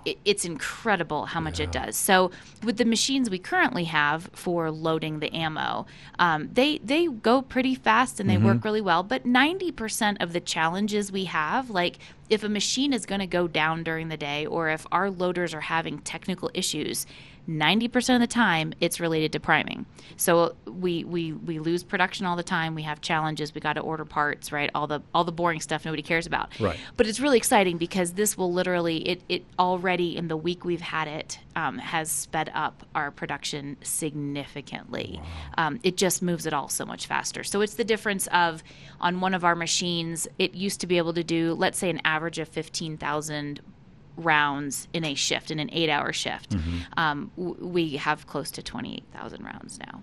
[0.05, 1.95] it, it's incredible how much it does.
[1.95, 2.31] So
[2.63, 5.85] with the machines we currently have for loading the ammo,
[6.19, 9.03] um, they they go pretty fast and they work really well.
[9.03, 11.97] But ninety percent of the challenges we have, like
[12.29, 15.53] if a machine is going to go down during the day, or if our loaders
[15.53, 17.05] are having technical issues.
[17.47, 19.85] 90% of the time it's related to priming.
[20.17, 22.75] So we we we lose production all the time.
[22.75, 23.53] We have challenges.
[23.53, 24.69] We got to order parts, right?
[24.73, 26.57] All the all the boring stuff nobody cares about.
[26.59, 26.79] Right.
[26.97, 30.81] But it's really exciting because this will literally it it already in the week we've
[30.81, 35.21] had it um, has sped up our production significantly.
[35.57, 37.43] Um, it just moves it all so much faster.
[37.43, 38.63] So it's the difference of
[38.99, 42.01] on one of our machines, it used to be able to do let's say an
[42.05, 43.61] average of fifteen thousand
[44.17, 46.55] rounds in a shift in an eight hour shift
[46.97, 50.01] um, w- we have close to 28000 rounds now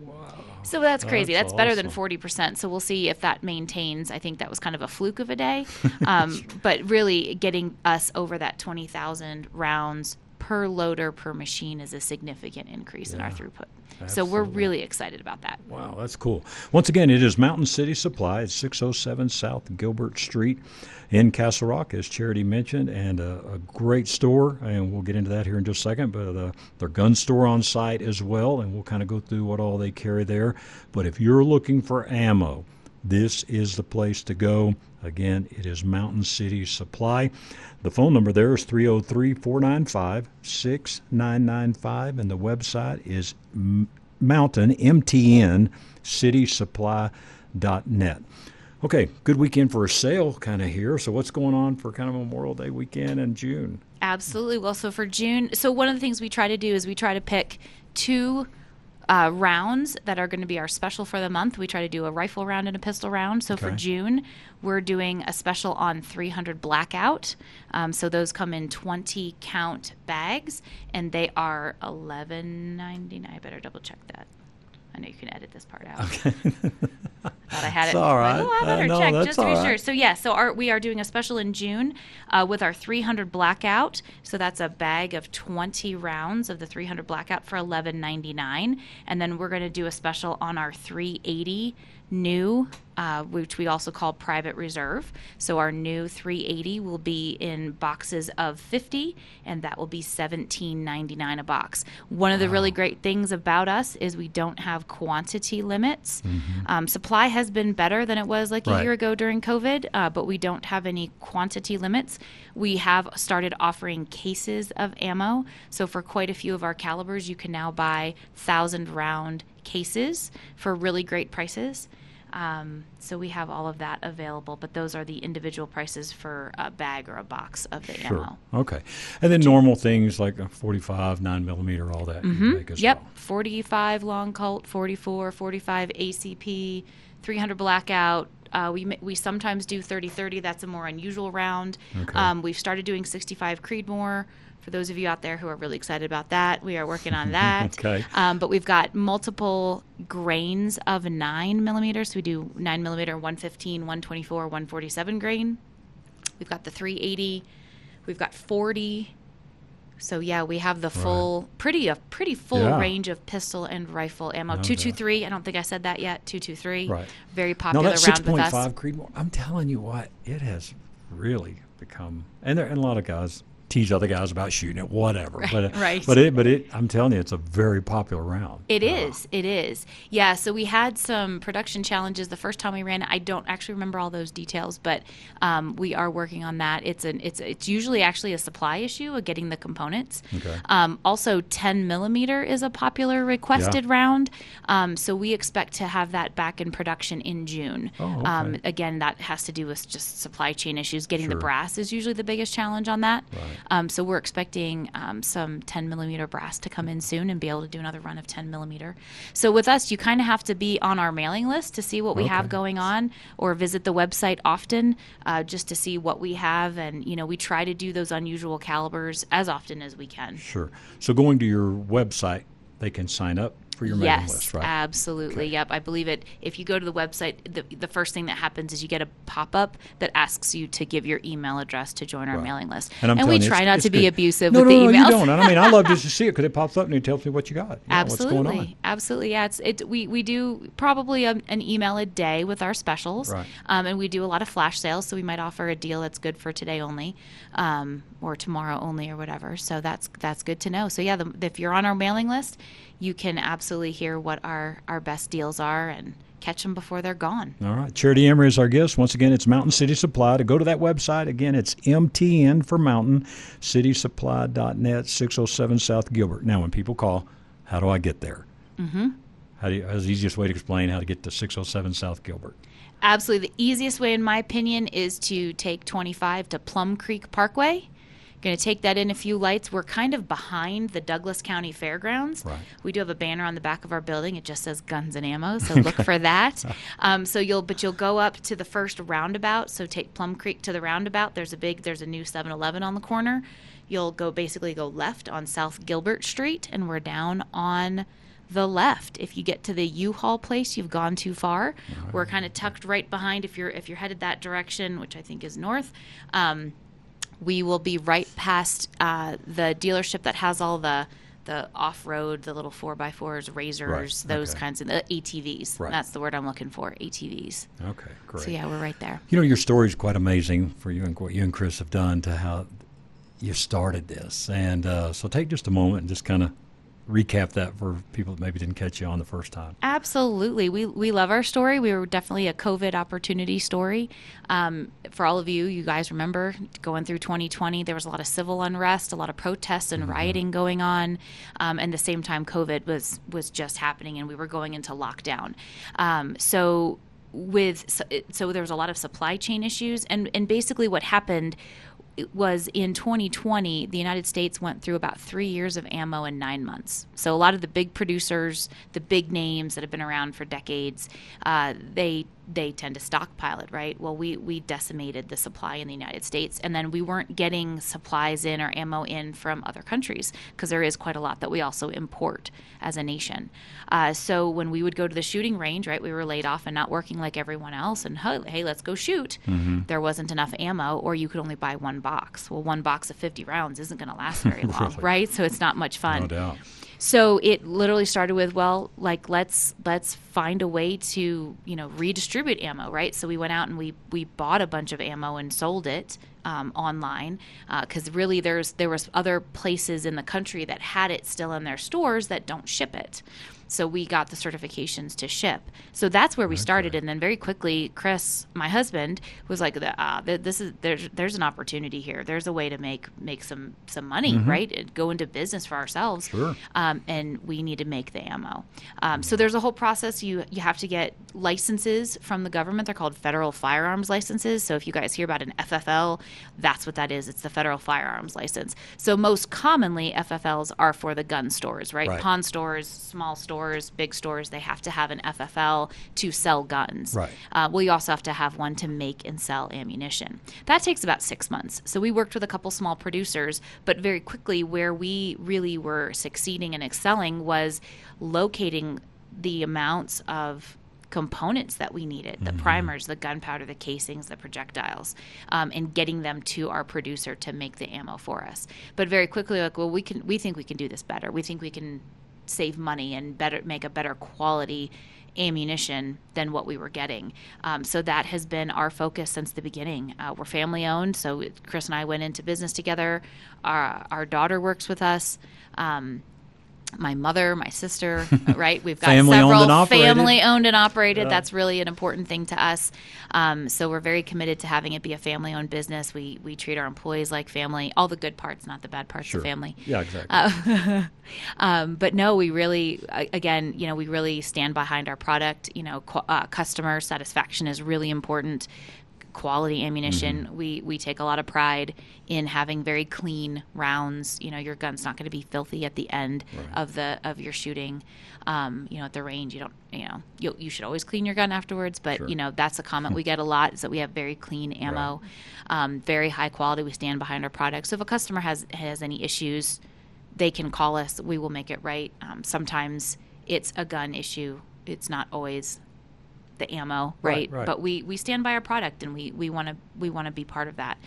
[0.00, 0.32] Wow.
[0.62, 1.32] so that's crazy.
[1.32, 2.56] That's That's, better than forty percent.
[2.56, 4.12] So we'll see if that maintains.
[4.12, 5.66] I think that was kind of a fluke of a day,
[6.06, 11.92] um, but really getting us over that twenty thousand rounds per loader per machine is
[11.92, 13.64] a significant increase in our throughput.
[14.06, 15.60] So we're really excited about that.
[15.68, 16.44] Wow, that's cool.
[16.72, 20.58] Once again, it is Mountain City Supply at 607 South Gilbert Street
[21.10, 24.58] in Castle Rock, as Charity mentioned, and a, a great store.
[24.62, 26.12] And we'll get into that here in just a second.
[26.12, 29.44] But uh, their gun store on site as well, and we'll kind of go through
[29.44, 30.54] what all they carry there.
[30.92, 32.64] But if you're looking for ammo,
[33.04, 34.74] this is the place to go.
[35.02, 37.30] Again, it is Mountain City Supply.
[37.82, 43.34] The phone number there is 303 495 6995, and the website is
[44.20, 45.70] Mountain, MTN,
[46.02, 48.22] citysupply.net.
[48.84, 50.98] Okay, good weekend for a sale kind of here.
[50.98, 53.82] So, what's going on for kind of Memorial Day weekend in June?
[54.02, 54.58] Absolutely.
[54.58, 56.94] Well, so for June, so one of the things we try to do is we
[56.94, 57.58] try to pick
[57.94, 58.46] two
[59.08, 61.58] uh, rounds that are going to be our special for the month.
[61.58, 63.42] We try to do a rifle round and a pistol round.
[63.42, 64.22] So for June,
[64.62, 67.34] we're doing a special on 300 blackout.
[67.72, 73.34] Um, so those come in 20 count bags, and they are 11.99.
[73.34, 74.26] I better double check that.
[74.98, 76.00] I know you can edit this part out.
[76.00, 76.30] Okay.
[77.22, 77.94] Thought I had it.
[77.94, 78.40] All right.
[78.40, 79.78] Oh, I Uh, no, check just to be all sure.
[79.78, 81.94] So yeah, so our, we are doing a special in June
[82.30, 84.02] uh, with our 300 blackout.
[84.24, 89.38] So that's a bag of 20 rounds of the 300 blackout for 11.99, and then
[89.38, 91.76] we're going to do a special on our 380
[92.10, 95.12] new, uh, which we also call private reserve.
[95.38, 101.38] So our new 380 will be in boxes of 50, and that will be 17.99
[101.38, 101.84] a box.
[102.08, 106.22] One of the really great things about us is we don't have quantity limits.
[106.66, 108.84] Um, supply has been better than it was like a Mm-hmm.
[108.84, 112.18] Year ago during COVID, uh, but we don't have any quantity limits.
[112.54, 115.44] We have started offering cases of ammo.
[115.68, 120.30] So for quite a few of our calibers, you can now buy thousand round cases
[120.56, 121.88] for really great prices.
[122.32, 126.52] Um, so we have all of that available, but those are the individual prices for
[126.58, 128.36] a bag or a box of the ammo.
[128.52, 128.80] Okay.
[129.22, 132.24] And then normal things like a 45, 9 millimeter, all that.
[132.24, 132.84] you make as Mm-hmm.
[132.84, 132.96] Yep.
[133.02, 133.10] well.
[133.14, 136.84] 45 long Colt, 44, 45 ACP,
[137.22, 138.28] 300 blackout.
[138.52, 140.40] Uh, we, we sometimes do 30 30.
[140.40, 141.76] That's a more unusual round.
[142.00, 142.14] Okay.
[142.18, 144.24] Um, we've started doing 65 Creedmoor.
[144.60, 147.14] For those of you out there who are really excited about that, we are working
[147.14, 147.78] on that.
[147.78, 148.04] Okay.
[148.14, 152.14] Um, but we've got multiple grains of 9 millimeters.
[152.14, 155.58] We do 9 millimeter, 115, 124, 147 grain.
[156.38, 157.44] We've got the 380.
[158.06, 159.14] We've got 40.
[160.00, 162.78] So yeah, we have the full, pretty a pretty full Yeah.
[162.78, 164.54] range of pistol and rifle ammo.
[164.56, 165.24] No Two two three.
[165.26, 166.24] I don't think I said that yet.
[166.24, 166.86] Two two three.
[166.86, 167.08] Right.
[167.34, 168.52] Very No, popular that round with us.
[168.54, 170.72] 6.5 Creedmoor, I'm telling you what, it has
[171.10, 174.90] really become, and, there, and a lot of guys tease other guys about shooting it,
[174.90, 175.44] whatever.
[175.52, 176.04] But, uh, right.
[176.06, 178.64] But it, but it, I'm telling you, it's a very popular round.
[178.68, 179.28] It is.
[179.30, 179.86] It is.
[180.10, 180.34] Yeah.
[180.34, 183.02] So we had some production challenges the first time we ran.
[183.02, 183.08] it.
[183.10, 185.02] I don't actually remember all those details, but
[185.42, 186.86] um, we are working on that.
[186.86, 187.20] It's an.
[187.22, 190.22] It's it's usually actually a supply issue of getting the components.
[190.34, 190.56] Okay.
[190.66, 194.30] Um, also, 10 millimeter is a popular requested round.
[194.68, 197.90] Um, so we expect to have that back in production in June.
[198.00, 198.60] Oh, um, okay.
[198.64, 201.06] again, that has to do with just supply chain issues.
[201.06, 201.34] Getting Sure.
[201.34, 203.24] the brass is usually the biggest challenge on that.
[203.32, 203.42] Right.
[203.70, 207.48] Um, so we're expecting um, some 10 millimeter brass to come in soon and be
[207.48, 208.96] able to do another run of 10 millimeter.
[209.32, 212.02] So with us, you kind of have to be on our mailing list to see
[212.02, 216.20] what we have going on, or visit the website often uh, just to see what
[216.20, 216.78] we have.
[216.78, 220.36] And you know, we try to do those unusual calibers as often as we can.
[220.36, 220.70] Sure.
[220.98, 222.44] So going to your website,
[222.78, 224.64] they can sign up for your mailing yes, list, right?
[224.64, 225.46] absolutely.
[225.46, 226.24] Yep, I believe it.
[226.42, 229.00] If you go to the website, the, the first thing that happens is you get
[229.00, 232.44] a pop up that asks you to give your email address to join our Right.
[232.44, 232.92] mailing list.
[233.02, 234.08] And, I'm we you, try not to be good.
[234.08, 235.04] abusive no, with no, the no, emails.
[235.04, 235.28] you don't.
[235.30, 237.24] I mean, I love just to see it because it pops up and it tells
[237.24, 237.70] me what you got.
[237.70, 238.74] you Absolutely, What's going on.
[238.84, 239.30] absolutely.
[239.30, 239.88] Yeah, it's it.
[239.88, 243.46] We we do probably a, an email a day with our specials, Right.
[243.66, 245.06] um, and we do a lot of flash sales.
[245.06, 247.14] So we might offer a deal that's good for today only,
[247.54, 249.56] um, or tomorrow only, or whatever.
[249.56, 250.88] So that's that's good to know.
[250.88, 252.58] So yeah, the, if you're on our mailing list,
[252.98, 257.14] you can absolutely hear what our our best deals are and catch them before they're
[257.14, 257.54] gone.
[257.62, 257.94] All right.
[257.94, 258.96] Charity Emery is our guest.
[258.96, 260.36] Once again, it's Mountain City Supply.
[260.36, 263.24] To go to that website, again, it's MTN for Mountain,
[263.60, 266.44] citysupply.net, 607 South Gilbert.
[266.44, 267.26] Now, when people call,
[267.64, 268.46] how do I get there?
[268.78, 269.08] Mm-hmm.
[269.60, 272.22] How do you, how's the easiest way to explain how to get to 607 South
[272.22, 272.56] Gilbert?
[273.02, 273.48] Absolutely.
[273.48, 277.88] The easiest way, in my opinion, is to take 25 to Plum Creek Parkway.
[278.40, 279.72] Going to take that in a few lights.
[279.72, 282.44] We're kind of behind the Douglas County Fairgrounds.
[282.44, 282.58] Right.
[282.84, 284.36] We do have a banner on the back of our building.
[284.36, 286.64] It just says guns and ammo, so look for that.
[287.00, 289.70] Um, so you'll, but you'll go up to the first roundabout.
[289.70, 291.34] So take Plum Creek to the roundabout.
[291.34, 293.42] There's a big, there's a new 7-Eleven on the corner.
[293.88, 298.06] You'll go basically go left on South Gilbert Street, and we're down on
[298.50, 299.18] the left.
[299.18, 301.74] If you get to the U-Haul place, you've gone too far.
[302.12, 305.22] We're kind of tucked right behind if you're if you're headed that direction, which I
[305.22, 305.92] think is north.
[306.32, 306.72] Um,
[307.40, 311.06] we will be right past uh, the dealership that has all the
[311.44, 314.60] the off-road, the little four x fours, razors, Right, those okay.
[314.60, 315.80] kinds of the ATVs.
[315.80, 315.90] Right.
[315.90, 316.94] That's the word I'm looking for.
[317.00, 317.66] ATVs.
[317.86, 318.44] Okay, great.
[318.44, 319.18] So yeah, we're right there.
[319.30, 321.88] You know, your story is quite amazing for you and what you and Chris have
[321.88, 322.66] done to how
[323.40, 324.50] you started this.
[324.50, 326.52] And uh, so take just a moment and just kind of
[327.08, 329.76] recap that for people that maybe didn't catch you on the first time.
[329.82, 330.68] Absolutely.
[330.68, 331.80] We, we love our story.
[331.80, 334.10] We were definitely a COVID opportunity story.
[334.50, 338.20] Um, for all of you, you guys remember going through 2020, there was a lot
[338.20, 341.18] of civil unrest, a lot of protests and rioting going on.
[341.60, 344.92] Um, and the same time, COVID was, was just happening and we were going into
[344.92, 345.54] lockdown.
[345.98, 346.98] Um, so
[347.32, 351.02] with so, so there was a lot of supply chain issues and and basically what
[351.02, 351.56] happened
[352.34, 356.64] was in 2020 the united states went through about three years of ammo in nine
[356.64, 357.06] months.
[357.14, 360.44] So a lot of the big producers the big names that have been around for
[360.44, 361.08] decades
[361.44, 364.00] uh, they they tend to stockpile it right?
[364.00, 367.78] Well we we decimated the supply in the united states and then we weren't getting
[367.80, 371.50] supplies in or ammo in from other countries because there is quite a lot that
[371.50, 373.50] we also import as a nation.
[373.90, 376.62] Uh, so when we would go to the shooting range right we were laid off
[376.66, 379.38] and not working like everyone else and hey, hey let's go shoot.
[379.86, 382.50] There wasn't enough ammo or you could only buy one box.
[382.50, 385.02] Well one box of 50 rounds isn't going to last very long Really?
[385.02, 385.28] right?
[385.28, 386.22] So it's not much fun.
[386.22, 386.58] No doubt.
[386.98, 391.88] So it literally started with well like let's let's find a way to you know
[391.88, 393.14] redistribute ammo right?
[393.14, 396.18] So we went out and we we bought a bunch of ammo and sold it
[396.44, 397.38] um, online
[397.80, 401.64] because really there's there was other places in the country that had it still in
[401.64, 403.22] their stores that don't ship it
[403.68, 407.36] so we got the certifications to ship so that's where we started and then very
[407.36, 412.46] quickly chris my husband was like uh, this is there's there's an opportunity here there's
[412.46, 416.28] a way to make make some some money right And go into business for ourselves
[416.28, 416.56] Sure.
[416.74, 418.64] um, and we need to make the ammo.
[419.02, 420.22] Um, so there's a whole process.
[420.22, 422.86] You you have to get licenses from the government.
[422.86, 424.62] They're called federal firearms licenses.
[424.62, 426.20] So if you guys hear about an FFL,
[426.58, 427.28] that's what that is.
[427.28, 428.74] It's the federal firearms license.
[428.96, 432.08] So most commonly, FFLs are for the gun stores, right?
[432.08, 432.20] Right.
[432.20, 433.57] Pawn stores, small stores,
[433.96, 434.50] big stores.
[434.50, 437.14] They have to have an FFL to sell guns.
[437.14, 437.30] Right.
[437.52, 440.40] Uh, well, you also have to have one to make and sell ammunition.
[440.66, 441.82] That takes about six months.
[441.84, 446.12] So we worked with a couple small producers, but very quickly, where we really were
[446.12, 447.80] succeeding and excelling was
[448.20, 449.00] locating
[449.40, 450.76] the amounts of
[451.10, 455.14] components that we needed the primers the gunpowder the casings the projectiles
[455.50, 459.26] um, and getting them to our producer to make the ammo for us but very
[459.26, 461.70] quickly like well we can we think we can do this better we think we
[461.70, 462.00] can
[462.48, 464.90] save money and better make a better quality
[465.36, 467.32] ammunition than what we were getting.
[467.62, 470.14] Um, so that has been our focus since the beginning.
[470.18, 473.22] Uh, we're family owned, so Chris and I went into business together.
[473.64, 475.38] Our, our daughter works with us.
[475.76, 476.22] Um,
[476.96, 478.82] my mother, my sister, right?
[478.82, 480.06] We've got Family owned several operated.
[480.06, 481.28] family owned and operated.
[481.28, 482.90] That's really an important thing to us.
[483.32, 486.14] Um, so we're very committed to having it be a family owned business.
[486.14, 487.92] We we treat our employees like family.
[487.96, 489.40] All the good parts, not the bad parts Sure.
[489.40, 489.76] of family.
[489.84, 490.28] Yeah, exactly.
[490.30, 491.02] Uh,
[491.58, 493.00] um, but no, we really,
[493.32, 495.70] again, you know, we really stand behind our product.
[495.74, 498.66] You know, uh, customer satisfaction is really important.
[499.38, 500.44] Quality ammunition.
[500.44, 500.56] Mm-hmm.
[500.56, 501.94] We we take a lot of pride
[502.26, 504.36] in having very clean rounds.
[504.40, 507.40] You know, your gun's not going to be filthy at the end of the of
[507.40, 508.02] your shooting.
[508.48, 509.72] Um, you know, at the range, you don't.
[509.92, 512.00] You know, you you should always clean your gun afterwards.
[512.00, 512.28] But Sure.
[512.28, 514.72] you know, that's a comment we get a lot is that we have very clean
[514.72, 515.20] ammo,
[515.70, 516.82] um, very high quality.
[516.82, 517.90] We stand behind our products.
[517.90, 519.80] So if a customer has has any issues,
[520.34, 521.20] they can call us.
[521.20, 522.12] We will make it right.
[522.20, 524.60] Um, sometimes it's a gun issue.
[524.84, 525.78] It's not always
[526.58, 527.50] the ammo, Right, right?
[527.50, 527.66] right.
[527.66, 530.32] But we, we stand by our product and we, we want to we want to
[530.32, 530.98] be part of that.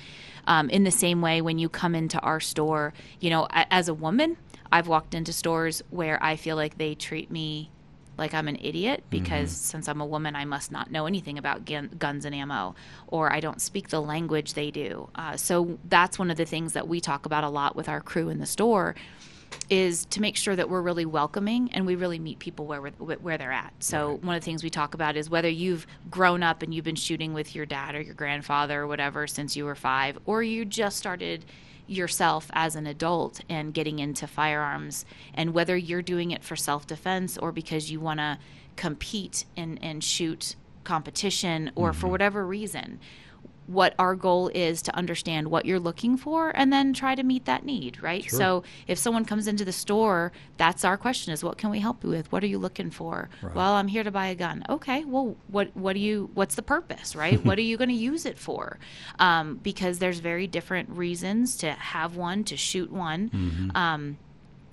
[0.48, 3.94] Um, in the same way, when you come into our store, you know, as a
[3.94, 4.38] woman,
[4.72, 7.70] I've walked into stores where I feel like they treat me
[8.18, 11.66] like I'm an idiot because since I'm a woman, I must not know anything about
[11.66, 12.76] gun, guns and ammo,
[13.08, 15.10] or I don't speak the language they do.
[15.16, 18.02] Uh, so that's one of the things that we talk about a lot with our
[18.02, 18.96] crew in the store
[19.70, 23.16] is to make sure that we're really welcoming and we really meet people where we're,
[23.18, 23.74] where they're at.
[23.80, 26.86] So one of the things we talk about is whether you've grown up and you've
[26.86, 30.44] been shooting with your dad or your grandfather or whatever since you were 5 or
[30.44, 31.46] you just started
[31.88, 37.38] yourself as an adult and getting into firearms and whether you're doing it for self-defense
[37.38, 38.38] or because you want to
[38.76, 42.12] compete and and shoot competition or for mm-hmm.
[42.12, 43.00] whatever reason
[43.74, 47.46] what our goal is to understand what you're looking for and then try to meet
[47.46, 48.24] that need right?
[48.30, 52.04] So if someone comes into the store that's our question is what can we help
[52.04, 52.32] you with?
[52.32, 53.30] What are you looking for?
[53.56, 54.64] Well i'm here to buy a gun.
[54.70, 57.40] Okay well what what do you what's the purpose right?
[57.52, 58.80] What are you going to use it for?
[59.20, 63.72] Um, because there's very different reasons to have one to shoot one.
[63.76, 64.18] Um,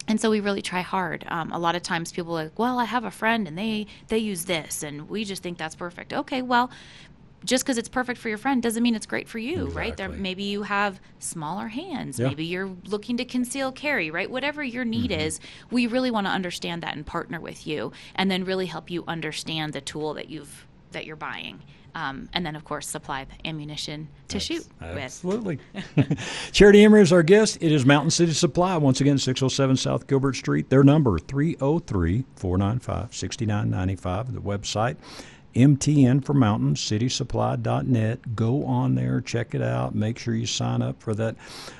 [0.07, 1.25] and so we really try hard.
[1.29, 3.87] Um, a lot of times people are like, well, I have a friend and they
[4.09, 6.13] they use this, and we just think that's perfect.
[6.15, 6.71] Okay, well,
[7.45, 9.97] just because it's perfect for your friend doesn't mean it's great for you, right?
[9.97, 12.19] There, maybe you have smaller hands.
[12.19, 12.29] Yeah.
[12.29, 14.31] Maybe you're looking to conceal carry, right?
[14.31, 15.21] Whatever your need Mm-hmm.
[15.21, 18.91] is, we really want to understand that and partner with you, and then really help
[18.91, 21.61] you understand the tool that you've that you're buying,
[21.95, 24.97] um, and then of course supply the ammunition to shoot with.
[24.97, 25.59] Absolutely.
[26.53, 27.59] Charity Emery is our guest.
[27.61, 28.77] It is Mountain City Supply.
[28.79, 30.71] Once again, 607 South Gilbert Street.
[30.71, 34.33] Their number, 303 495 6995.
[34.33, 34.97] The website,
[35.55, 38.37] MTN for Mountain, citysupply.net.
[38.37, 39.95] Go on there, check it out.
[39.95, 41.37] Make sure you sign up for that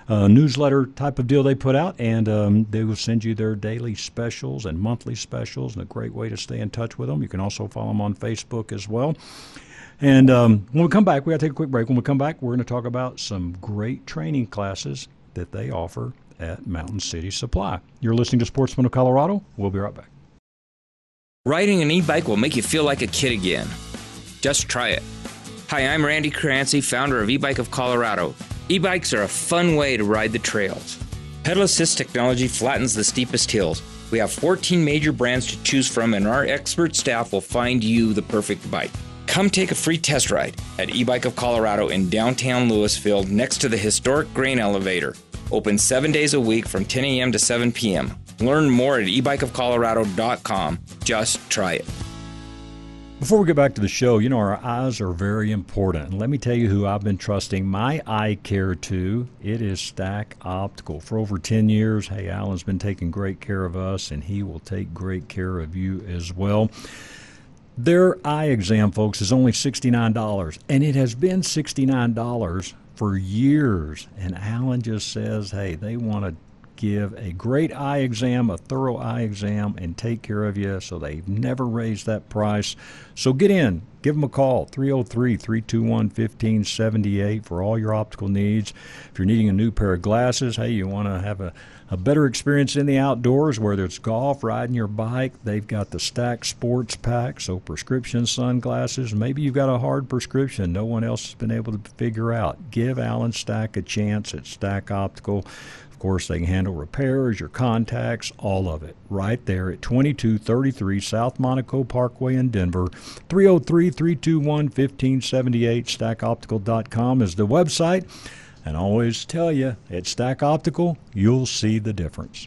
[0.09, 3.55] uh, newsletter type of deal they put out, and um, they will send you their
[3.55, 7.23] daily specials and monthly specials, and a great way to stay in touch with them.
[7.23, 9.17] You can also follow them on Facebook as well.
[10.01, 11.89] And um, when we come back, we got to take a quick break.
[11.89, 15.71] When we come back, we're going to talk about some great training classes that they
[15.71, 17.81] offer at Mountain City Supply.
[18.01, 19.43] You're listening to Sportsman of Colorado.
[19.57, 20.09] We'll be right back.
[21.47, 23.67] Riding an e bike will make you feel like a kid again.
[24.41, 25.03] Just try it.
[25.69, 28.35] Hi, I'm Randy Crancy, founder of E Bike of Colorado.
[28.69, 30.99] E bikes are a fun way to ride the trails.
[31.45, 33.83] Pedal assist technology flattens the steepest hills.
[34.11, 38.13] We have 14 major brands to choose from, and our expert staff will find you
[38.13, 38.91] the perfect bike.
[39.27, 43.59] Come take a free test ride at E Bike of Colorado in downtown Louisville next
[43.63, 45.15] to the historic grain elevator.
[45.51, 47.33] Open seven days a week from 10 a.m.
[47.33, 48.15] to 7 p.m.
[48.41, 50.79] Learn more at ebikeofcolorado.com.
[51.05, 51.87] Just try it.
[53.21, 56.15] Before we get back to the show, you know, our eyes are very important.
[56.15, 59.29] Let me tell you who I've been trusting my eye care to.
[59.43, 61.01] It is Stack Optical.
[61.01, 64.61] For over 10 years, hey, Alan's been taking great care of us, and he will
[64.61, 66.71] take great care of you as well.
[67.77, 74.07] Their eye exam, folks, is only $69, and it has been $69 for years.
[74.17, 76.37] And Alan just says, hey, they want to
[76.79, 80.81] give a great eye exam, a thorough eye exam, and take care of you.
[80.81, 82.77] So they've never raised that price.
[83.17, 88.73] So get in, give them a call, 303 321 1578 for all your optical needs.
[89.11, 91.53] If you're needing a new pair of glasses, hey, you want to have a,
[91.91, 95.99] a better experience in the outdoors, whether it's golf, riding your bike, they've got the
[95.99, 99.13] Stack Sports Pack, so prescription sunglasses.
[99.13, 102.71] Maybe you've got a hard prescription no one else has been able to figure out.
[102.71, 105.45] Give Alan Stack a chance at Stack Optical.
[105.99, 111.01] Of course, they can handle repairs, your contacts, all of it, right there at 2233
[111.01, 112.87] South Monaco Parkway in Denver.
[113.29, 115.87] 303 321 1578.
[115.87, 118.07] StackOptical.com is the website.
[118.65, 122.47] And always tell you, at Stack Optical, you'll see the difference.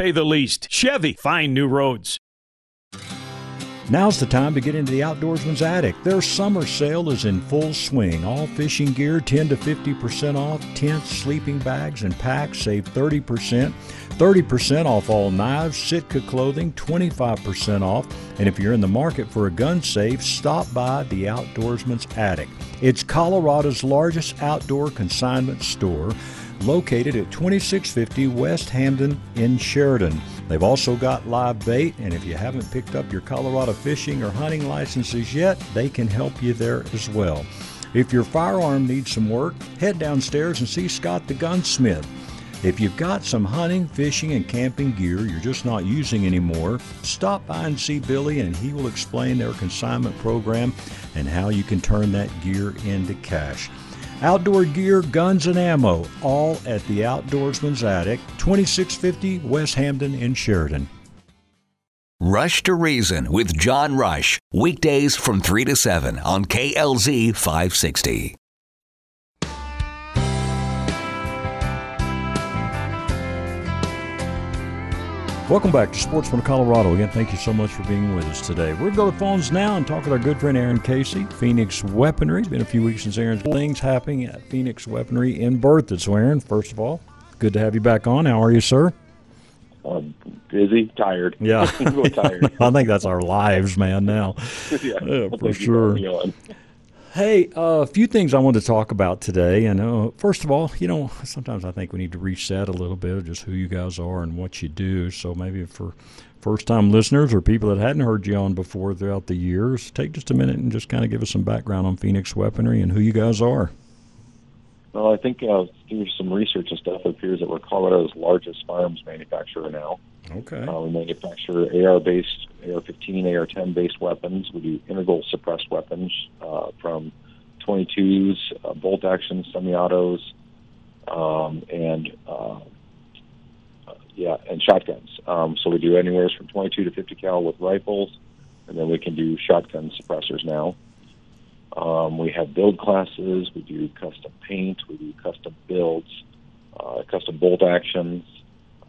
[0.01, 0.67] pay the least.
[0.71, 2.19] Chevy, find new roads.
[3.91, 5.95] Now's the time to get into the Outdoorsman's Attic.
[6.03, 8.25] Their summer sale is in full swing.
[8.25, 10.61] All fishing gear 10 to 50% off.
[10.73, 13.71] Tents, sleeping bags, and packs save 30%.
[14.11, 18.07] 30% off all knives, Sitka clothing, 25% off.
[18.39, 22.49] And if you're in the market for a gun safe, stop by the Outdoorsman's Attic.
[22.81, 26.11] It's Colorado's largest outdoor consignment store
[26.61, 30.21] located at 2650 West Hampden in Sheridan.
[30.47, 34.29] They've also got live bait, and if you haven't picked up your Colorado fishing or
[34.31, 37.45] hunting licenses yet, they can help you there as well.
[37.93, 42.07] If your firearm needs some work, head downstairs and see Scott the gunsmith.
[42.63, 47.45] If you've got some hunting, fishing, and camping gear you're just not using anymore, stop
[47.47, 50.71] by and see Billy and he will explain their consignment program
[51.15, 53.69] and how you can turn that gear into cash.
[54.21, 60.87] Outdoor gear, guns, and ammo, all at the Outdoorsman's Attic, 2650 West Hampden in Sheridan.
[62.19, 64.39] Rush to Reason with John Rush.
[64.53, 68.35] Weekdays from 3 to 7 on KLZ 560.
[75.51, 76.93] Welcome back to Sportsman of Colorado.
[76.93, 78.71] Again, thank you so much for being with us today.
[78.71, 80.79] We're going to go to the phones now and talk with our good friend Aaron
[80.79, 82.39] Casey, Phoenix Weaponry.
[82.39, 85.99] It's been a few weeks since Aaron's things happening at Phoenix Weaponry in Berthoud.
[85.99, 87.01] So, Aaron, first of all,
[87.39, 88.27] good to have you back on.
[88.27, 88.93] How are you, sir?
[89.83, 90.03] Uh,
[90.47, 91.35] busy, tired.
[91.41, 91.65] Yeah.
[92.13, 92.53] Tired.
[92.61, 94.35] I think that's our lives, man, now.
[94.81, 95.97] yeah, Yeah, for sure.
[97.13, 99.65] Hey, uh, a few things I wanted to talk about today.
[99.65, 102.71] And uh, first of all, you know, sometimes I think we need to reset a
[102.71, 105.11] little bit of just who you guys are and what you do.
[105.11, 105.93] So maybe for
[106.39, 110.13] first time listeners or people that hadn't heard you on before throughout the years, take
[110.13, 112.93] just a minute and just kind of give us some background on Phoenix Weaponry and
[112.93, 113.71] who you guys are.
[114.93, 118.65] Well, I think uh, through some research and stuff, it appears that we're Colorado's largest
[118.65, 119.99] firearms manufacturer now.
[120.31, 120.63] Okay.
[120.65, 124.51] Uh, we manufacture AR-based, AR-15, AR-10-based weapons.
[124.53, 127.11] We do integral suppressed weapons uh, from
[127.67, 130.33] 22s, uh, bolt action, semi-autos,
[131.07, 132.59] um, and uh,
[133.87, 135.19] uh, yeah, and shotguns.
[135.27, 138.17] Um, so we do anywhere from 22 to 50 cal with rifles,
[138.67, 140.75] and then we can do shotgun suppressors now.
[141.75, 143.49] Um, we have build classes.
[143.55, 144.81] We do custom paint.
[144.89, 146.23] We do custom builds,
[146.77, 148.25] uh, custom bolt actions.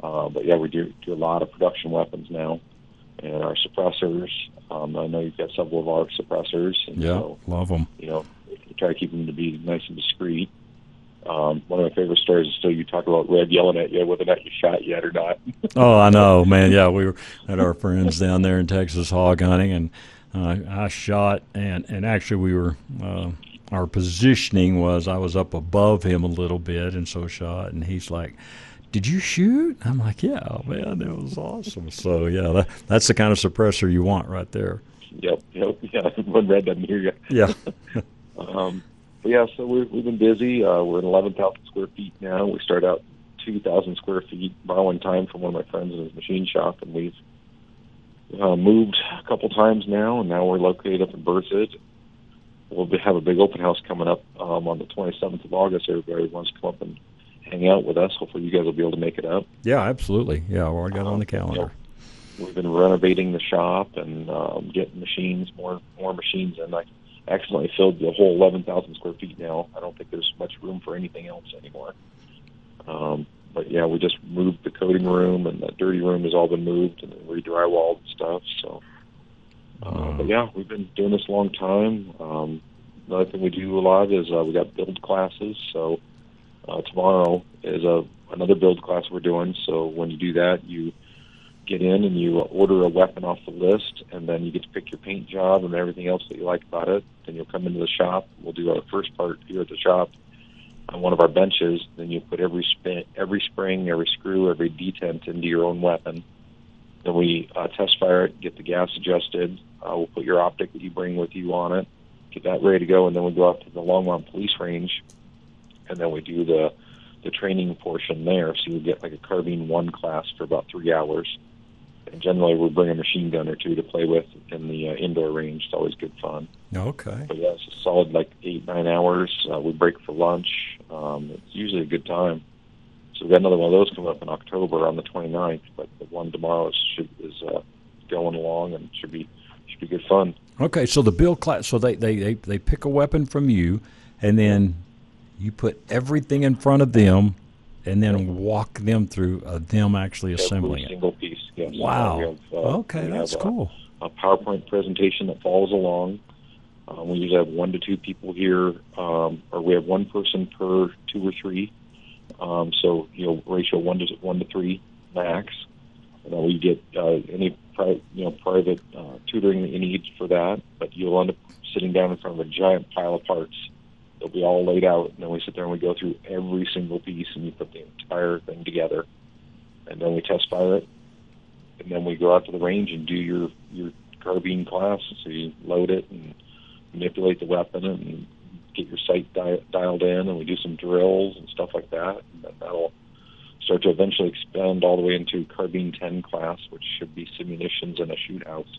[0.02, 2.60] Uh, but yeah, we do do a lot of production weapons now,
[3.22, 4.30] and our suppressors.
[4.70, 6.74] Um, I know you've got several of our suppressors.
[6.88, 7.86] Yeah, so, love them.
[7.98, 8.24] you know,
[8.78, 10.50] try to keep them to be nice and discreet.
[11.24, 14.04] Um, one of my favorite stories is still you talk about Red yelling at you
[14.04, 15.38] whether or not you shot yet or not.
[15.76, 16.70] Oh, I know, man.
[16.72, 17.14] Yeah, we were
[17.48, 19.90] at our friends down there in Texas hog hunting, and
[20.34, 22.76] uh, I shot, and and actually we were.
[23.02, 23.30] Uh,
[23.70, 27.84] our positioning was I was up above him a little bit, and so shot, and
[27.84, 28.34] he's like.
[28.92, 29.78] Did you shoot?
[29.84, 31.90] I'm like, yeah, man, it was awesome.
[31.90, 34.82] So yeah, that, that's the kind of suppressor you want right there.
[35.10, 36.08] Yep, yep, yeah.
[36.24, 37.12] When Red doesn't hear you.
[37.28, 37.52] Yeah.
[38.38, 38.82] Um,
[39.22, 40.64] but yeah, so we're, we've been busy.
[40.64, 42.46] Uh, we're at 11,000 square feet now.
[42.46, 43.02] We started out
[43.44, 46.92] 2,000 square feet, borrowing time from one of my friends in his machine shop, and
[46.92, 47.14] we've
[48.40, 51.76] uh, moved a couple times now, and now we're located up in Berthoud.
[52.70, 55.88] We'll be, have a big open house coming up um, on the 27th of August.
[55.88, 56.98] Everybody wants to come up and
[57.44, 58.12] hang out with us.
[58.18, 59.46] Hopefully, you guys will be able to make it up.
[59.62, 60.44] Yeah, absolutely.
[60.48, 61.72] Yeah, we already got it on the calendar.
[62.38, 66.84] We've been renovating the shop and um, getting machines, more more machines, and I
[67.28, 69.68] accidentally filled the whole 11,000 square feet now.
[69.76, 71.94] I don't think there's much room for anything else anymore.
[72.88, 76.48] Um, but yeah, we just moved the coating room, and the dirty room has all
[76.48, 78.42] been moved and re-drywalled and stuff.
[78.60, 78.82] So,
[79.82, 82.14] uh, but yeah, we've been doing this a long time.
[82.18, 82.62] Um,
[83.06, 85.56] another thing we do a lot is uh, we got build classes.
[85.72, 86.00] So
[86.68, 89.54] uh, tomorrow is a another build class we're doing.
[89.66, 90.92] So when you do that, you
[91.66, 94.68] get in and you order a weapon off the list, and then you get to
[94.68, 97.04] pick your paint job and everything else that you like about it.
[97.26, 98.28] Then you'll come into the shop.
[98.40, 100.10] We'll do our first part here at the shop
[100.88, 101.86] on one of our benches.
[101.96, 106.24] Then you put every spin, every spring, every screw, every detent into your own weapon.
[107.04, 109.58] Then we uh, test fire it, get the gas adjusted.
[109.82, 111.88] Uh, we'll put your optic that you bring with you on it,
[112.30, 115.02] get that ready to go, and then we go out to the Longmont Police Range,
[115.92, 116.72] and then we do the
[117.22, 118.54] the training portion there.
[118.56, 121.38] So you get like a carbine one class for about three hours.
[122.10, 124.94] And generally, we bring a machine gun or two to play with in the uh,
[124.94, 125.62] indoor range.
[125.66, 126.48] It's always good fun.
[126.74, 127.24] Okay.
[127.28, 129.46] But yeah, it's a solid like eight nine hours.
[129.50, 130.48] Uh, we break for lunch.
[130.90, 132.42] Um, it's usually a good time.
[133.14, 135.60] So we've got another one of those coming up in October on the 29th.
[135.76, 137.60] But the one tomorrow is should, is uh,
[138.10, 139.28] going along and should be
[139.68, 140.34] should be good fun.
[140.60, 143.80] Okay, so the build class, so they, they, they, they pick a weapon from you,
[144.20, 144.74] and then
[145.42, 147.34] you put everything in front of them,
[147.84, 150.88] and then walk them through uh, them actually assembling Every it.
[150.94, 151.38] single piece.
[151.56, 151.72] Yes.
[151.74, 152.18] Wow.
[152.20, 153.70] Have, uh, Okay, that's uh, cool.
[154.00, 156.20] A PowerPoint presentation that follows along.
[156.88, 160.46] Um, we usually have one to two people here, um, or we have one person
[160.46, 161.72] per two or three.
[162.40, 164.80] Um, so you know, ratio one to one to three
[165.14, 165.52] max.
[166.24, 170.04] And then we get uh, any pri- you know private uh, tutoring that you need
[170.18, 170.62] for that.
[170.78, 171.36] But you'll end up
[171.74, 173.56] sitting down in front of a giant pile of parts.
[174.22, 176.68] They'll be all laid out, and then we sit there and we go through every
[176.72, 179.04] single piece, and you put the entire thing together,
[179.88, 180.88] and then we test fire it,
[181.80, 183.90] and then we go out to the range and do your your
[184.22, 185.00] carbine class.
[185.24, 186.34] So you load it and
[186.92, 188.26] manipulate the weapon and
[188.76, 192.22] get your sight di- dialed in, and we do some drills and stuff like that.
[192.32, 192.92] And then that'll
[193.60, 198.00] start to eventually expand all the way into carbine 10 class, which should be simunitions
[198.00, 198.78] and a shoot house.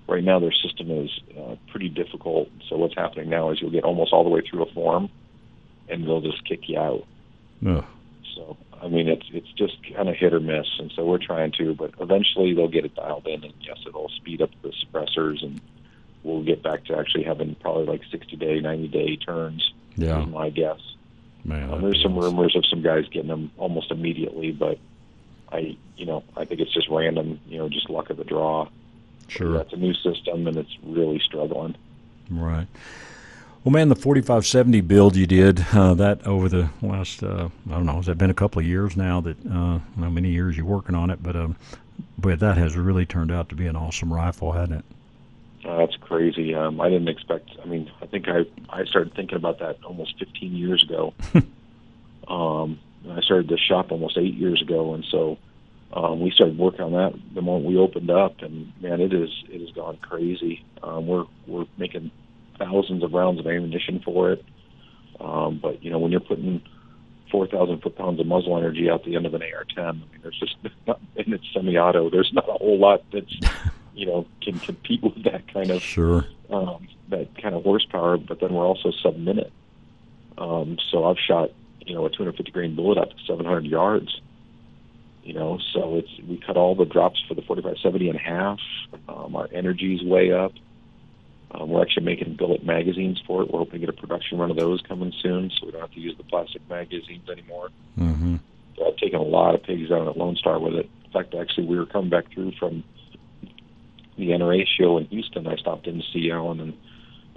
[0.08, 2.50] Right now, their system is uh, pretty difficult.
[2.68, 5.10] So what's happening now is you'll get almost all the way through a form,
[5.88, 7.06] and they'll just kick you out.
[7.66, 7.86] Ugh.
[8.36, 11.52] So I mean, it's it's just kind of hit or miss, and so we're trying
[11.54, 15.44] to, but eventually they'll get it dialed in, and yes, it'll speed up the suppressors,
[15.44, 15.60] and
[16.24, 19.74] we'll get back to actually having probably like 60 day, 90 day turns.
[19.96, 20.22] Yeah.
[20.22, 20.80] is my guess.
[21.46, 24.78] Man, Um, there's some rumors of some guys getting them almost immediately, but
[25.52, 28.68] I, you know, I think it's just random, you know, just luck of the draw.
[29.28, 29.54] Sure.
[29.54, 31.76] That's a new system, and it's really struggling.
[32.30, 32.68] Right.
[33.64, 37.86] Well, man, the 4570 build you did, uh, that over the last, uh, I don't
[37.86, 40.66] know, has that been a couple of years now that, uh, how many years you're
[40.66, 41.56] working on it, but, um,
[42.18, 44.86] but that has really turned out to be an awesome rifle, hasn't it?
[45.64, 46.56] That's crazy.
[46.56, 47.50] Um, I didn't expect.
[47.62, 51.14] I mean, I think I I started thinking about that almost 15 years ago.
[52.28, 52.80] um,
[53.10, 55.38] I started this shop almost eight years ago, and so
[55.92, 58.42] um, we started working on that the moment we opened up.
[58.42, 60.64] And man, it is it has gone crazy.
[60.82, 62.12] Um, we're we're making
[62.58, 64.46] thousands of rounds of ammunition for it.
[65.20, 66.62] Um, but you know, when you're putting
[67.32, 70.40] 4,000 foot pounds of muzzle energy out the end of an AR-10, I mean, there's
[70.40, 70.56] just
[70.88, 72.10] not, and it's semi-auto.
[72.10, 73.34] There's not a whole lot that's
[74.00, 76.26] you know can compete with that kind of Sure.
[76.50, 78.18] um, that kind of horsepower.
[78.18, 79.52] But then we're also sub minute.
[80.38, 81.50] Um, so I've shot
[81.86, 84.22] you know a 250 grain bullet up to 700 yards.
[85.24, 88.60] You know, so it's we cut all the drops for the 4570 in half.
[89.08, 90.54] Um, our energy's way up.
[91.52, 93.52] Um, we're actually making billet magazines for it.
[93.52, 95.92] We're hoping to get a production run of those coming soon, so we don't have
[95.92, 97.70] to use the plastic magazines anymore.
[97.98, 98.36] Mm-hmm.
[98.78, 100.90] So I've taken a lot of pigs out at Lone Star with it.
[101.06, 102.84] In fact, actually, we were coming back through from
[104.20, 105.48] the NRA show in Houston.
[105.48, 106.74] I stopped in to see Alan and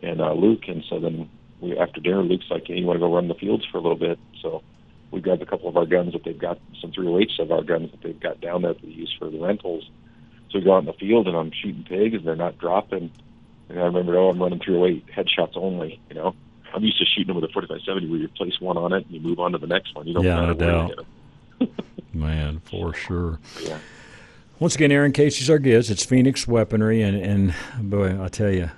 [0.02, 1.30] and uh, Luke, and so then
[1.60, 3.80] we after dinner, Luke's like, "Hey, you want to go run the fields for a
[3.80, 4.62] little bit?" So
[5.12, 7.90] we grabbed a couple of our guns that they've got, some 308s of our guns
[7.92, 9.88] that they've got down there that we use for the rentals.
[10.50, 13.10] So we go out in the field, and I'm shooting pigs, and they're not dropping.
[13.68, 16.00] And I remember, oh, I'm running 308 headshots only.
[16.08, 16.34] You know,
[16.74, 19.10] I'm used to shooting them with a 4570 where you place one on it and
[19.14, 20.06] you move on to the next one.
[20.06, 21.06] You don't Yeah, matter no doubt.
[22.12, 23.38] Man, for sure.
[23.62, 23.78] Yeah.
[24.62, 25.90] Once again, Aaron Casey's our guest.
[25.90, 28.70] It's Phoenix Weaponry, and and boy, I tell you,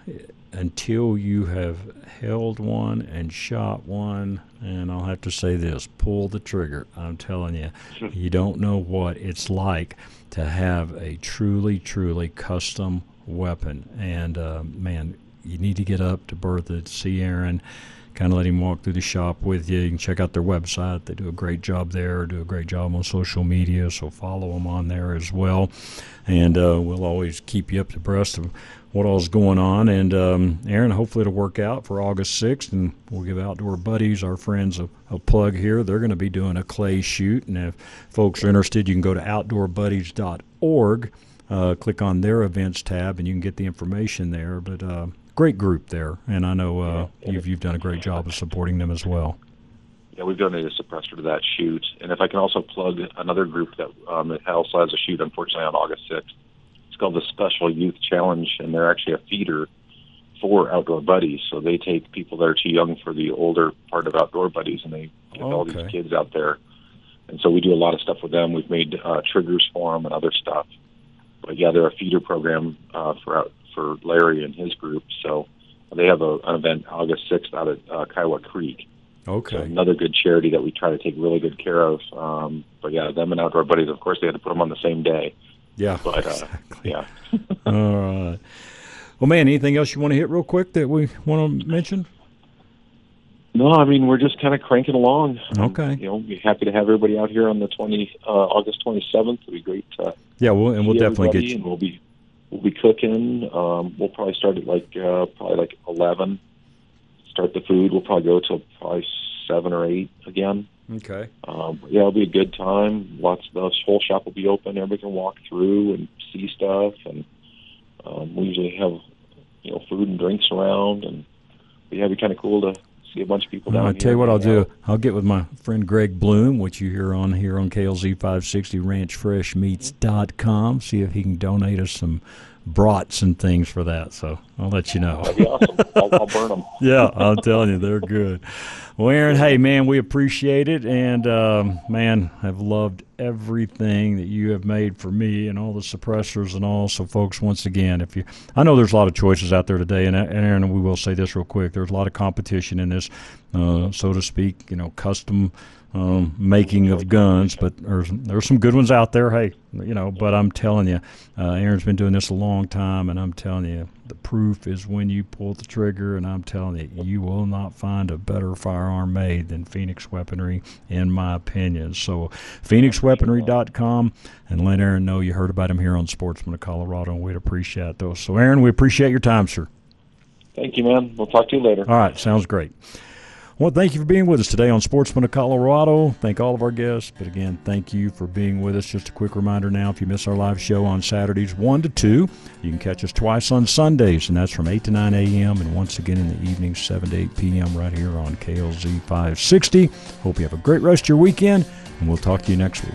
[0.50, 1.76] until you have
[2.22, 6.86] held one and shot one, and I'll have to say this: pull the trigger.
[6.96, 7.70] I'm telling you,
[8.14, 9.98] you don't know what it's like
[10.30, 13.86] to have a truly, truly custom weapon.
[13.98, 17.60] And uh, man, you need to get up to Berthoud to see Aaron.
[18.14, 19.80] Kind of let him walk through the shop with you.
[19.80, 22.26] You can check out their website; they do a great job there.
[22.26, 25.70] Do a great job on social media, so follow them on there as well.
[26.26, 28.50] And uh, we'll always keep you up to breast of
[28.94, 29.88] what all's going on.
[29.88, 34.22] And um, Aaron, hopefully it'll work out for August 6th, and we'll give Outdoor Buddies,
[34.22, 35.82] our friends, a, a plug here.
[35.82, 37.74] They're going to be doing a clay shoot, and if
[38.08, 41.12] folks are interested, you can go to outdoorbuddies.org,
[41.50, 44.60] uh, click on their events tab, and you can get the information there.
[44.60, 48.26] But uh, great group there, and I know uh, you've you've done a great job
[48.26, 49.38] of supporting them as well.
[50.12, 53.44] Yeah, we've donated a suppressor to that shoot, and if I can also plug another
[53.44, 56.22] group that um, it also has a shoot, unfortunately, on August 6th.
[56.88, 59.66] It's called the Special Youth Challenge, and they're actually a feeder
[60.40, 61.40] for Outdoor Buddies.
[61.50, 64.82] So they take people that are too young for the older part of Outdoor Buddies,
[64.84, 66.58] and they get all these kids out there.
[67.28, 68.52] And so we do a lot of stuff with them.
[68.52, 70.66] We've made uh, triggers for them and other stuff.
[71.42, 75.04] But yeah, they're a feeder program uh, for out, for Larry and his group.
[75.22, 75.46] So
[75.94, 78.88] they have a, an event August 6th out at uh, Kiowa Creek.
[79.26, 79.56] Okay.
[79.56, 82.00] So another good charity that we try to take really good care of.
[82.12, 84.68] Um, but yeah, them and Outdoor Buddies, of course, they had to put them on
[84.68, 85.34] the same day.
[85.76, 85.98] Yeah.
[86.02, 86.46] But uh,
[86.84, 87.06] yeah,
[87.66, 88.38] All right.
[89.18, 92.06] Well, man, anything else you want to hit real quick that we want to mention?
[93.54, 95.40] no, I mean we're just kind of cranking along.
[95.56, 95.94] Okay.
[95.94, 99.06] You know, be happy to have everybody out here on the twenty uh, August twenty
[99.12, 99.40] seventh.
[99.42, 99.86] It'll be great.
[99.92, 101.56] To Yeah, we'll, and we'll definitely get you.
[101.56, 102.00] And we'll be
[102.54, 103.50] we'll be cooking.
[103.52, 106.38] Um, we'll probably start at like uh, probably like eleven.
[107.30, 107.92] Start the food.
[107.92, 109.06] We'll probably go till probably
[109.48, 110.68] seven or eight again.
[110.90, 111.28] Okay.
[111.48, 113.18] Um, yeah, it'll be a good time.
[113.20, 114.78] Lots the whole shop will be open.
[114.78, 117.24] Everybody can walk through and see stuff, and
[118.04, 119.00] um, we usually have
[119.62, 121.24] you know food and drinks around, and
[121.88, 122.80] but yeah, it'd be kind of cool to
[123.14, 124.00] see a bunch of people down I'll here.
[124.00, 124.66] tell you what I'll do.
[124.86, 128.78] I'll get with my friend Greg Bloom, which you hear on here on KLZ 560
[128.80, 130.80] RanchFreshMeats.com.
[130.80, 132.20] See if he can donate us some
[132.66, 134.12] brats and things for that.
[134.12, 135.22] So I'll let you know.
[135.22, 135.76] That'd be awesome.
[135.96, 136.64] I'll, I'll burn them.
[136.80, 138.40] yeah, I'm telling you, they're good.
[138.96, 144.50] Well, Aaron, hey man, we appreciate it, and um, man, I've loved everything that you
[144.52, 146.88] have made for me, and all the suppressors and all.
[146.88, 148.24] So, folks, once again, if you,
[148.56, 151.14] I know there's a lot of choices out there today, and, Aaron, we will say
[151.14, 153.10] this real quick: there's a lot of competition in this,
[153.54, 154.70] uh, so to speak.
[154.70, 155.52] You know, custom
[155.94, 159.30] um, making of guns, but there's there's some good ones out there.
[159.30, 161.00] Hey, you know, but I'm telling you,
[161.38, 164.86] uh, Aaron's been doing this a long time, and I'm telling you, the proof is
[164.86, 168.54] when you pull the trigger, and I'm telling you, you will not find a better
[168.54, 171.94] firearm made than Phoenix Weaponry, in my opinion.
[171.94, 172.30] So,
[172.62, 174.12] PhoenixWeaponry.com,
[174.48, 177.36] and let Aaron know you heard about him here on Sportsman of Colorado, and we'd
[177.36, 178.20] appreciate those.
[178.20, 179.68] So, Aaron, we appreciate your time, sir.
[180.54, 181.14] Thank you, man.
[181.16, 181.84] We'll talk to you later.
[181.88, 182.72] All right, sounds great.
[183.56, 186.10] Well, thank you for being with us today on Sportsman of Colorado.
[186.20, 187.12] Thank all of our guests.
[187.16, 188.84] But again, thank you for being with us.
[188.84, 191.88] Just a quick reminder now if you miss our live show on Saturdays 1 to
[191.88, 192.28] 2,
[192.62, 195.60] you can catch us twice on Sundays, and that's from 8 to 9 a.m.
[195.60, 197.76] and once again in the evening, 7 to 8 p.m.
[197.76, 199.86] right here on KLZ 560.
[200.24, 201.64] Hope you have a great rest of your weekend,
[202.00, 202.94] and we'll talk to you next week.